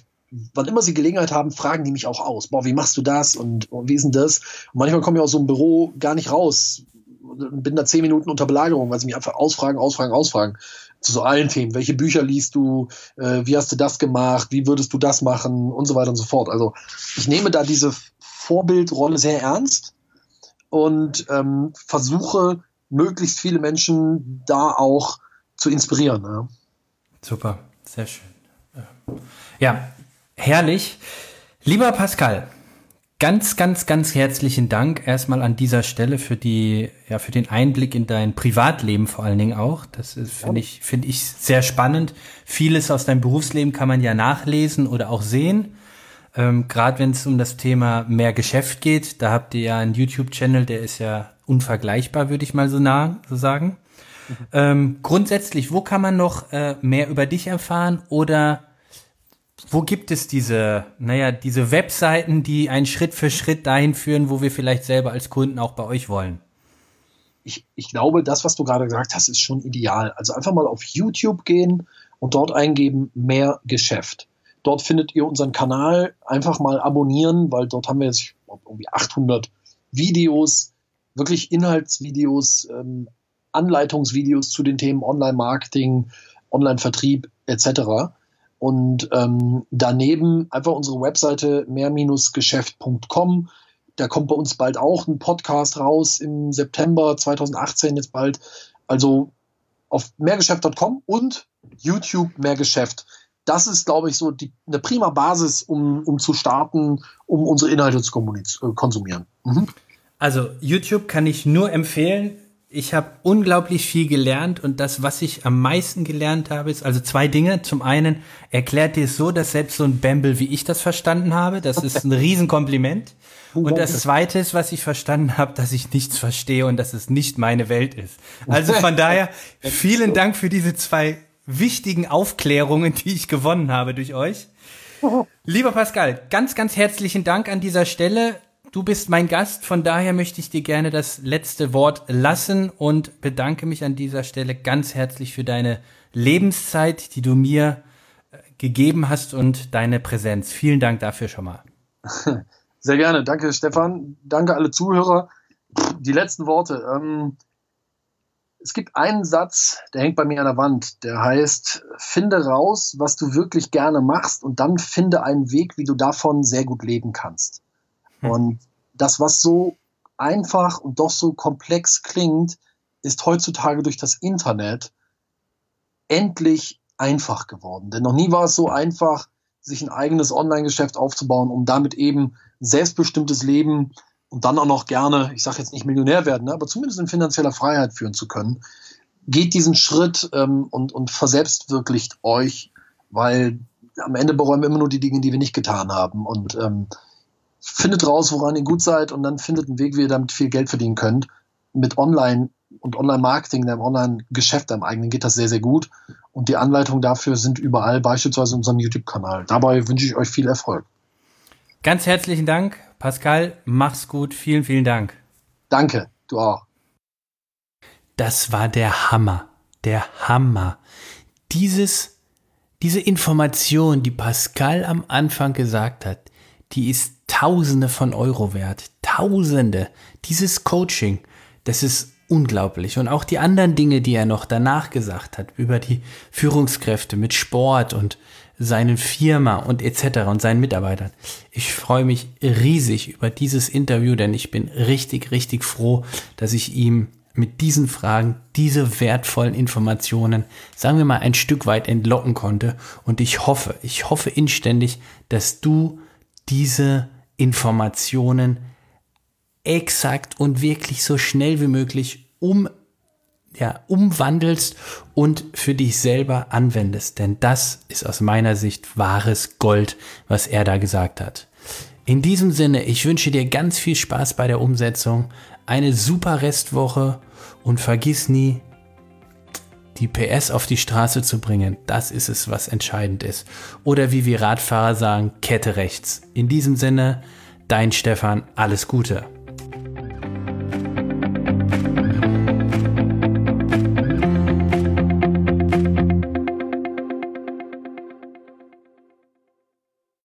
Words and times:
wann 0.54 0.68
immer 0.68 0.82
sie 0.82 0.94
Gelegenheit 0.94 1.32
haben, 1.32 1.52
fragen 1.52 1.84
die 1.84 1.92
mich 1.92 2.08
auch 2.08 2.20
aus. 2.20 2.48
Boah, 2.48 2.64
wie 2.64 2.74
machst 2.74 2.96
du 2.98 3.02
das 3.02 3.36
und, 3.36 3.72
und 3.72 3.90
wie 3.90 3.96
ist 3.96 4.04
denn 4.04 4.12
das? 4.12 4.40
Und 4.74 4.80
manchmal 4.80 5.02
komme 5.02 5.18
ich 5.18 5.24
aus 5.24 5.32
so 5.32 5.38
einem 5.38 5.48
Büro 5.48 5.94
gar 6.00 6.16
nicht 6.16 6.32
raus 6.32 6.84
und 7.22 7.64
bin 7.64 7.76
da 7.76 7.86
zehn 7.86 8.02
Minuten 8.02 8.30
unter 8.30 8.46
Belagerung, 8.46 8.90
weil 8.90 9.00
sie 9.00 9.06
mich 9.06 9.16
einfach 9.16 9.36
ausfragen, 9.36 9.78
ausfragen, 9.78 10.14
ausfragen. 10.14 10.58
Zu 11.02 11.14
so 11.14 11.24
allen 11.24 11.50
Themen. 11.50 11.74
Welche 11.74 11.96
Bücher 11.96 12.22
liest 12.22 12.54
du? 12.54 12.88
Äh, 13.18 13.42
wie 13.46 13.58
hast 13.58 13.72
du 13.72 13.76
das 13.76 13.98
gemacht? 13.98 14.50
Wie 14.52 14.68
würdest 14.68 14.94
du 14.94 15.00
das 15.00 15.24
machen? 15.24 15.72
Und 15.72 15.86
so 15.86 15.96
weiter 15.96 16.12
und 16.12 16.16
so 16.16 16.26
fort. 16.26 16.48
Also 16.48 16.74
ich 17.18 17.28
nehme 17.28 17.50
da 17.50 17.64
diese 17.64 17.92
Vorbildrolle 18.20 19.18
sehr 19.18 19.42
ernst 19.42 19.96
und 20.70 21.26
ähm, 21.30 21.74
versuche, 21.74 22.64
möglichst 22.90 23.40
viele 23.40 23.60
Menschen 23.60 24.44
da 24.46 24.72
auch 24.72 25.18
zu 25.56 25.72
inspirieren. 25.72 26.24
Ja. 26.24 26.48
Super, 27.24 27.60
sehr 27.84 28.06
schön. 28.06 28.28
Ja, 29.60 29.92
Herrlich. 30.44 30.98
Lieber 31.64 31.92
Pascal, 31.92 32.48
ganz, 33.20 33.58
ganz, 33.58 33.86
ganz 33.86 34.16
herzlichen 34.16 34.70
Dank 34.70 35.06
erstmal 35.06 35.44
an 35.44 35.56
dieser 35.56 35.84
Stelle 35.84 36.18
für 36.18 36.36
die, 36.36 36.90
ja, 37.08 37.20
für 37.20 37.30
den 37.30 37.48
Einblick 37.52 37.94
in 37.94 38.08
dein 38.08 38.34
Privatleben 38.34 39.06
vor 39.06 39.24
allen 39.24 39.38
Dingen 39.38 39.54
auch. 39.54 39.86
Das 39.86 40.14
finde 40.14 40.60
ich, 40.60 40.80
finde 40.82 41.10
ich 41.10 41.22
sehr 41.22 41.62
spannend. 41.62 42.16
Vieles 42.44 42.90
aus 42.90 43.06
deinem 43.06 43.22
Berufsleben 43.22 43.72
kann 43.72 43.88
man 43.88 44.02
ja 44.02 44.16
nachlesen 44.16 44.88
oder 44.88 45.12
auch 45.12 45.22
sehen. 45.22 45.76
Ähm, 46.36 46.68
Gerade 46.68 46.98
wenn 46.98 47.12
es 47.12 47.28
um 47.28 47.38
das 47.38 47.58
Thema 47.58 48.08
mehr 48.10 48.34
Geschäft 48.34 48.82
geht, 48.82 49.22
da 49.22 49.32
habt 49.32 49.54
ihr 49.54 49.62
ja 49.62 49.78
einen 49.78 49.94
YouTube-Channel, 49.94 50.66
der 50.66 50.80
ist 50.80 50.98
ja 50.98 51.30
unvergleichbar, 51.46 52.32
würde 52.32 52.46
ich 52.46 52.56
mal 52.56 52.68
so 52.68 52.80
nah 52.80 53.18
so 53.30 53.36
sagen. 53.36 53.78
Mhm. 54.28 54.36
Ähm, 54.54 55.00
grundsätzlich, 55.04 55.72
wo 55.72 55.82
kann 55.82 56.02
man 56.02 56.18
noch 56.18 56.52
äh, 56.52 56.78
mehr 56.82 57.10
über 57.10 57.28
dich 57.28 57.46
erfahren 57.46 58.02
oder 58.10 58.71
wo 59.70 59.82
gibt 59.82 60.12
es 60.12 60.28
diese, 60.28 60.86
naja, 61.00 61.32
diese 61.32 61.72
Webseiten, 61.72 62.44
die 62.44 62.70
einen 62.70 62.86
Schritt 62.86 63.14
für 63.14 63.30
Schritt 63.30 63.66
dahin 63.68 63.94
führen, 63.94 64.30
wo 64.30 64.42
wir 64.42 64.52
vielleicht 64.52 64.84
selber 64.84 65.12
als 65.12 65.30
Kunden 65.30 65.60
auch 65.60 65.74
bei 65.74 65.84
euch 65.84 66.10
wollen? 66.10 66.40
Ich, 67.44 67.66
ich 67.76 67.90
glaube, 67.90 68.24
das, 68.24 68.44
was 68.44 68.56
du 68.56 68.64
gerade 68.64 68.86
gesagt 68.86 69.16
hast, 69.16 69.28
ist 69.28 69.40
schon 69.40 69.62
ideal. 69.62 70.12
Also 70.16 70.34
einfach 70.34 70.54
mal 70.54 70.68
auf 70.68 70.84
YouTube 70.84 71.46
gehen 71.46 71.88
und 72.20 72.36
dort 72.36 72.52
eingeben, 72.52 73.12
mehr 73.16 73.60
Geschäft. 73.66 74.28
Dort 74.64 74.82
findet 74.82 75.16
ihr 75.16 75.26
unseren 75.26 75.52
Kanal. 75.52 76.14
Einfach 76.26 76.60
mal 76.60 76.80
abonnieren, 76.80 77.52
weil 77.52 77.68
dort 77.68 77.88
haben 77.88 78.00
wir 78.00 78.08
jetzt 78.08 78.36
irgendwie 78.48 78.88
800 78.92 79.50
Videos, 79.92 80.74
wirklich 81.16 81.52
Inhaltsvideos, 81.52 82.68
ähm, 82.70 83.10
Anleitungsvideos 83.52 84.50
zu 84.50 84.64
den 84.64 84.78
Themen 84.78 85.04
Online-Marketing, 85.04 86.12
Online-Vertrieb 86.52 87.30
etc. 87.48 88.12
Und 88.62 89.10
ähm, 89.12 89.66
daneben 89.72 90.46
einfach 90.52 90.74
unsere 90.74 91.02
Webseite 91.02 91.66
mehr-geschäft.com. 91.68 93.50
Da 93.96 94.08
kommt 94.08 94.28
bei 94.28 94.36
uns 94.36 94.54
bald 94.54 94.78
auch 94.78 95.08
ein 95.08 95.18
Podcast 95.18 95.80
raus 95.80 96.20
im 96.20 96.54
September 96.54 97.18
2018 97.18 97.96
jetzt 97.96 98.12
bald. 98.12 98.40
Also 98.86 99.32
auf 99.90 100.12
mehrgeschäft.com 100.20 101.02
und 101.08 101.48
YouTube 101.80 102.38
Mehrgeschäft. 102.38 103.08
Das 103.46 103.66
ist, 103.66 103.88
glaube 103.88 104.12
ich, 104.12 104.18
so 104.18 104.30
die, 104.30 104.52
eine 104.68 104.78
prima 104.78 105.10
Basis, 105.10 105.64
um, 105.64 106.04
um 106.04 106.20
zu 106.20 106.34
starten, 106.34 107.04
um 107.26 107.48
unsere 107.48 107.72
Inhalte 107.72 108.00
zu 108.04 108.12
äh, 108.20 108.74
konsumieren. 108.76 109.26
Mhm. 109.44 109.70
Also 110.20 110.50
YouTube 110.60 111.08
kann 111.08 111.26
ich 111.26 111.48
nur 111.48 111.72
empfehlen 111.72 112.38
ich 112.74 112.94
habe 112.94 113.12
unglaublich 113.22 113.86
viel 113.86 114.08
gelernt 114.08 114.62
und 114.62 114.80
das, 114.80 115.04
was 115.04 115.22
ich 115.22 115.46
am 115.46 115.60
meisten 115.60 116.06
gelernt 116.06 116.50
habe, 116.50 116.72
ist 116.72 116.84
also 116.84 117.02
zwei 117.02 117.28
Dinge. 117.28 117.62
Zum 117.62 117.82
einen 117.82 118.24
erklärt 118.50 118.96
dir 118.96 119.04
es 119.04 119.18
so, 119.18 119.32
dass 119.32 119.52
selbst 119.52 119.76
so 119.76 119.84
ein 119.84 120.00
Bamble 120.00 120.40
wie 120.40 120.48
ich 120.48 120.64
das 120.64 120.80
verstanden 120.80 121.34
habe. 121.34 121.60
Das 121.60 121.84
ist 121.84 122.06
ein 122.06 122.12
Riesenkompliment. 122.14 123.14
Und 123.54 123.78
das 123.78 124.00
zweite 124.00 124.40
ist, 124.40 124.54
was 124.54 124.72
ich 124.72 124.82
verstanden 124.84 125.38
habe, 125.38 125.54
dass 125.54 125.74
ich 125.74 125.92
nichts 125.92 126.18
verstehe 126.18 126.66
und 126.66 126.78
dass 126.78 126.94
es 126.94 127.10
nicht 127.10 127.38
meine 127.38 127.68
Welt 127.68 127.94
ist. 127.94 128.16
Also 128.48 128.72
von 128.72 128.96
daher 128.96 129.30
vielen 129.60 130.14
Dank 130.14 130.38
für 130.38 130.48
diese 130.48 130.74
zwei 130.74 131.18
wichtigen 131.46 132.08
Aufklärungen, 132.08 132.94
die 132.94 133.12
ich 133.12 133.28
gewonnen 133.28 133.70
habe 133.74 133.94
durch 133.94 134.14
euch. 134.14 134.48
Lieber 135.44 135.74
Pascal, 135.74 136.22
ganz, 136.30 136.56
ganz 136.56 136.78
herzlichen 136.78 137.26
Dank 137.26 137.50
an 137.50 137.60
dieser 137.60 137.86
Stelle. 137.86 138.36
Du 138.72 138.84
bist 138.84 139.10
mein 139.10 139.28
Gast, 139.28 139.66
von 139.66 139.84
daher 139.84 140.14
möchte 140.14 140.40
ich 140.40 140.50
dir 140.50 140.62
gerne 140.62 140.92
das 140.92 141.18
letzte 141.18 141.74
Wort 141.74 142.04
lassen 142.08 142.70
und 142.70 143.20
bedanke 143.20 143.66
mich 143.66 143.84
an 143.84 143.98
dieser 143.98 144.24
Stelle 144.24 144.56
ganz 144.56 144.96
herzlich 144.96 145.34
für 145.34 145.44
deine 145.44 145.82
Lebenszeit, 146.14 147.14
die 147.16 147.22
du 147.22 147.36
mir 147.36 147.84
äh, 148.32 148.38
gegeben 148.60 149.10
hast 149.10 149.34
und 149.34 149.74
deine 149.74 150.00
Präsenz. 150.00 150.54
Vielen 150.54 150.80
Dank 150.80 151.02
dafür 151.02 151.28
schon 151.28 151.44
mal. 151.44 151.64
Sehr 152.80 152.96
gerne. 152.96 153.26
Danke, 153.26 153.52
Stefan. 153.52 154.16
Danke 154.24 154.56
alle 154.56 154.72
Zuhörer. 154.72 155.28
Die 156.00 156.14
letzten 156.14 156.46
Worte. 156.46 156.82
Ähm, 156.96 157.36
es 158.60 158.74
gibt 158.74 158.96
einen 158.96 159.26
Satz, 159.26 159.80
der 159.94 160.04
hängt 160.04 160.16
bei 160.16 160.24
mir 160.24 160.40
an 160.40 160.46
der 160.46 160.56
Wand, 160.56 161.04
der 161.04 161.20
heißt, 161.20 161.84
finde 161.98 162.46
raus, 162.46 162.96
was 162.98 163.18
du 163.18 163.34
wirklich 163.34 163.72
gerne 163.72 164.00
machst 164.00 164.44
und 164.44 164.62
dann 164.62 164.78
finde 164.78 165.24
einen 165.24 165.52
Weg, 165.52 165.78
wie 165.78 165.84
du 165.84 165.94
davon 165.94 166.44
sehr 166.44 166.64
gut 166.64 166.84
leben 166.84 167.12
kannst. 167.12 167.62
Hm. 168.22 168.32
Und 168.32 168.60
das, 168.94 169.20
was 169.20 169.42
so 169.42 169.78
einfach 170.18 170.80
und 170.80 171.00
doch 171.00 171.10
so 171.10 171.34
komplex 171.34 172.04
klingt, 172.04 172.58
ist 173.02 173.26
heutzutage 173.26 173.84
durch 173.84 173.98
das 173.98 174.16
Internet 174.16 174.92
endlich 176.08 176.80
einfach 176.98 177.48
geworden. 177.48 177.90
Denn 177.90 178.04
noch 178.04 178.14
nie 178.14 178.32
war 178.32 178.44
es 178.44 178.56
so 178.56 178.70
einfach, 178.70 179.28
sich 179.60 179.82
ein 179.82 179.90
eigenes 179.90 180.32
Online-Geschäft 180.32 180.98
aufzubauen, 180.98 181.50
um 181.50 181.66
damit 181.66 181.94
eben 181.94 182.36
selbstbestimmtes 182.60 183.44
Leben 183.44 183.92
und 184.30 184.46
dann 184.46 184.58
auch 184.60 184.66
noch 184.66 184.86
gerne, 184.86 185.32
ich 185.36 185.44
sage 185.44 185.60
jetzt 185.60 185.74
nicht 185.74 185.86
Millionär 185.86 186.26
werden, 186.26 186.46
ne, 186.46 186.54
aber 186.54 186.68
zumindest 186.68 187.00
in 187.00 187.08
finanzieller 187.08 187.52
Freiheit 187.52 187.94
führen 187.94 188.14
zu 188.14 188.28
können. 188.28 188.62
Geht 189.28 189.54
diesen 189.54 189.76
Schritt 189.76 190.30
ähm, 190.34 190.68
und, 190.72 190.94
und 190.94 191.12
verselbstwirklicht 191.12 192.18
euch, 192.24 192.72
weil 193.10 193.60
am 194.04 194.16
Ende 194.16 194.34
bereuen 194.34 194.62
wir 194.62 194.68
immer 194.68 194.80
nur 194.80 194.90
die 194.90 195.00
Dinge, 195.00 195.22
die 195.22 195.32
wir 195.32 195.40
nicht 195.40 195.54
getan 195.54 195.92
haben. 195.92 196.26
Und 196.26 196.56
ähm, 196.56 196.88
findet 197.62 198.06
raus, 198.06 198.32
woran 198.32 198.56
ihr 198.56 198.64
gut 198.64 198.82
seid 198.82 199.12
und 199.12 199.24
dann 199.24 199.38
findet 199.38 199.70
einen 199.70 199.80
Weg, 199.80 199.96
wie 199.96 200.02
ihr 200.02 200.08
damit 200.08 200.32
viel 200.32 200.50
Geld 200.50 200.70
verdienen 200.70 200.96
könnt. 200.96 201.28
Mit 201.74 201.98
Online 201.98 202.50
und 202.80 202.98
Online-Marketing, 202.98 203.66
deinem 203.66 203.82
Online-Geschäft, 203.82 204.72
deinem 204.72 204.84
eigenen 204.84 205.10
geht 205.10 205.24
das 205.24 205.36
sehr, 205.36 205.48
sehr 205.48 205.60
gut. 205.60 205.90
Und 206.34 206.50
die 206.50 206.58
Anleitungen 206.58 207.02
dafür 207.02 207.36
sind 207.36 207.60
überall, 207.60 208.02
beispielsweise 208.02 208.56
in 208.56 208.60
unserem 208.60 208.80
YouTube-Kanal. 208.80 209.46
Dabei 209.46 209.88
wünsche 209.88 210.06
ich 210.06 210.16
euch 210.16 210.30
viel 210.30 210.48
Erfolg. 210.48 210.86
Ganz 211.84 212.06
herzlichen 212.06 212.46
Dank, 212.46 212.78
Pascal. 213.00 213.58
Mach's 213.66 214.08
gut. 214.08 214.34
Vielen, 214.34 214.64
vielen 214.64 214.84
Dank. 214.84 215.14
Danke. 215.70 216.10
Du 216.28 216.40
auch. 216.40 216.66
Das 218.18 218.52
war 218.52 218.70
der 218.70 219.12
Hammer. 219.12 219.50
Der 219.84 220.06
Hammer. 220.28 220.78
Dieses, 221.52 222.18
diese 222.82 223.00
Information, 223.00 224.04
die 224.04 224.12
Pascal 224.12 224.86
am 224.86 225.04
Anfang 225.08 225.54
gesagt 225.54 226.06
hat, 226.06 226.32
die 226.72 226.90
ist 226.90 227.21
Tausende 227.32 227.88
von 227.88 228.14
Euro 228.14 228.54
wert. 228.54 228.92
Tausende. 229.02 229.88
Dieses 230.26 230.66
Coaching, 230.66 231.20
das 231.64 231.82
ist 231.82 232.12
unglaublich. 232.28 232.98
Und 232.98 233.08
auch 233.08 233.24
die 233.24 233.40
anderen 233.40 233.74
Dinge, 233.74 234.02
die 234.02 234.16
er 234.16 234.26
noch 234.26 234.44
danach 234.44 234.90
gesagt 234.90 235.38
hat, 235.38 235.54
über 235.56 235.80
die 235.80 236.02
Führungskräfte 236.30 237.16
mit 237.16 237.34
Sport 237.34 237.94
und 237.94 238.18
seinen 238.60 238.98
Firma 238.98 239.56
und 239.56 239.82
etc. 239.82 240.28
und 240.28 240.42
seinen 240.42 240.60
Mitarbeitern. 240.60 241.12
Ich 241.52 241.74
freue 241.74 242.04
mich 242.04 242.28
riesig 242.44 243.14
über 243.14 243.30
dieses 243.30 243.70
Interview, 243.70 244.16
denn 244.16 244.34
ich 244.34 244.52
bin 244.52 244.68
richtig, 244.68 245.32
richtig 245.32 245.64
froh, 245.64 246.04
dass 246.36 246.52
ich 246.52 246.76
ihm 246.76 247.08
mit 247.34 247.62
diesen 247.62 247.88
Fragen 247.88 248.42
diese 248.58 249.00
wertvollen 249.00 249.56
Informationen, 249.56 250.44
sagen 250.76 250.98
wir 250.98 251.06
mal, 251.06 251.20
ein 251.20 251.34
Stück 251.34 251.66
weit 251.66 251.88
entlocken 251.88 252.34
konnte. 252.34 252.76
Und 253.06 253.22
ich 253.22 253.48
hoffe, 253.48 253.76
ich 253.84 254.10
hoffe 254.10 254.30
inständig, 254.30 255.00
dass 255.30 255.62
du 255.62 256.00
diese 256.50 257.08
Informationen 257.42 258.60
exakt 259.64 260.40
und 260.40 260.62
wirklich 260.62 261.04
so 261.04 261.18
schnell 261.18 261.60
wie 261.60 261.68
möglich 261.68 262.30
um, 262.40 262.70
ja, 263.56 263.82
umwandelst 263.88 264.76
und 265.16 265.46
für 265.54 265.74
dich 265.74 265.98
selber 265.98 266.54
anwendest. 266.54 267.18
Denn 267.18 267.40
das 267.40 267.82
ist 267.88 268.06
aus 268.06 268.22
meiner 268.22 268.56
Sicht 268.56 268.98
wahres 268.98 269.58
Gold, 269.58 269.98
was 270.28 270.46
er 270.46 270.64
da 270.64 270.78
gesagt 270.78 271.20
hat. 271.20 271.48
In 272.06 272.22
diesem 272.22 272.52
Sinne, 272.52 272.84
ich 272.84 273.06
wünsche 273.06 273.32
dir 273.32 273.46
ganz 273.46 273.80
viel 273.80 273.96
Spaß 273.96 274.36
bei 274.36 274.48
der 274.48 274.62
Umsetzung, 274.62 275.30
eine 275.66 275.94
super 275.94 276.42
Restwoche 276.42 277.22
und 277.64 277.80
vergiss 277.80 278.30
nie, 278.30 278.62
die 280.02 280.08
PS 280.08 280.50
auf 280.50 280.66
die 280.66 280.78
Straße 280.78 281.22
zu 281.22 281.40
bringen. 281.40 281.78
Das 281.86 282.10
ist 282.10 282.28
es, 282.28 282.50
was 282.50 282.68
entscheidend 282.68 283.24
ist. 283.24 283.48
Oder 283.84 284.12
wie 284.12 284.26
wir 284.26 284.42
Radfahrer 284.42 284.96
sagen, 284.96 285.32
Kette 285.42 285.76
rechts. 285.76 286.24
In 286.34 286.48
diesem 286.48 286.76
Sinne, 286.76 287.22
dein 287.68 287.92
Stefan, 287.92 288.44
alles 288.56 288.88
Gute. 288.88 289.26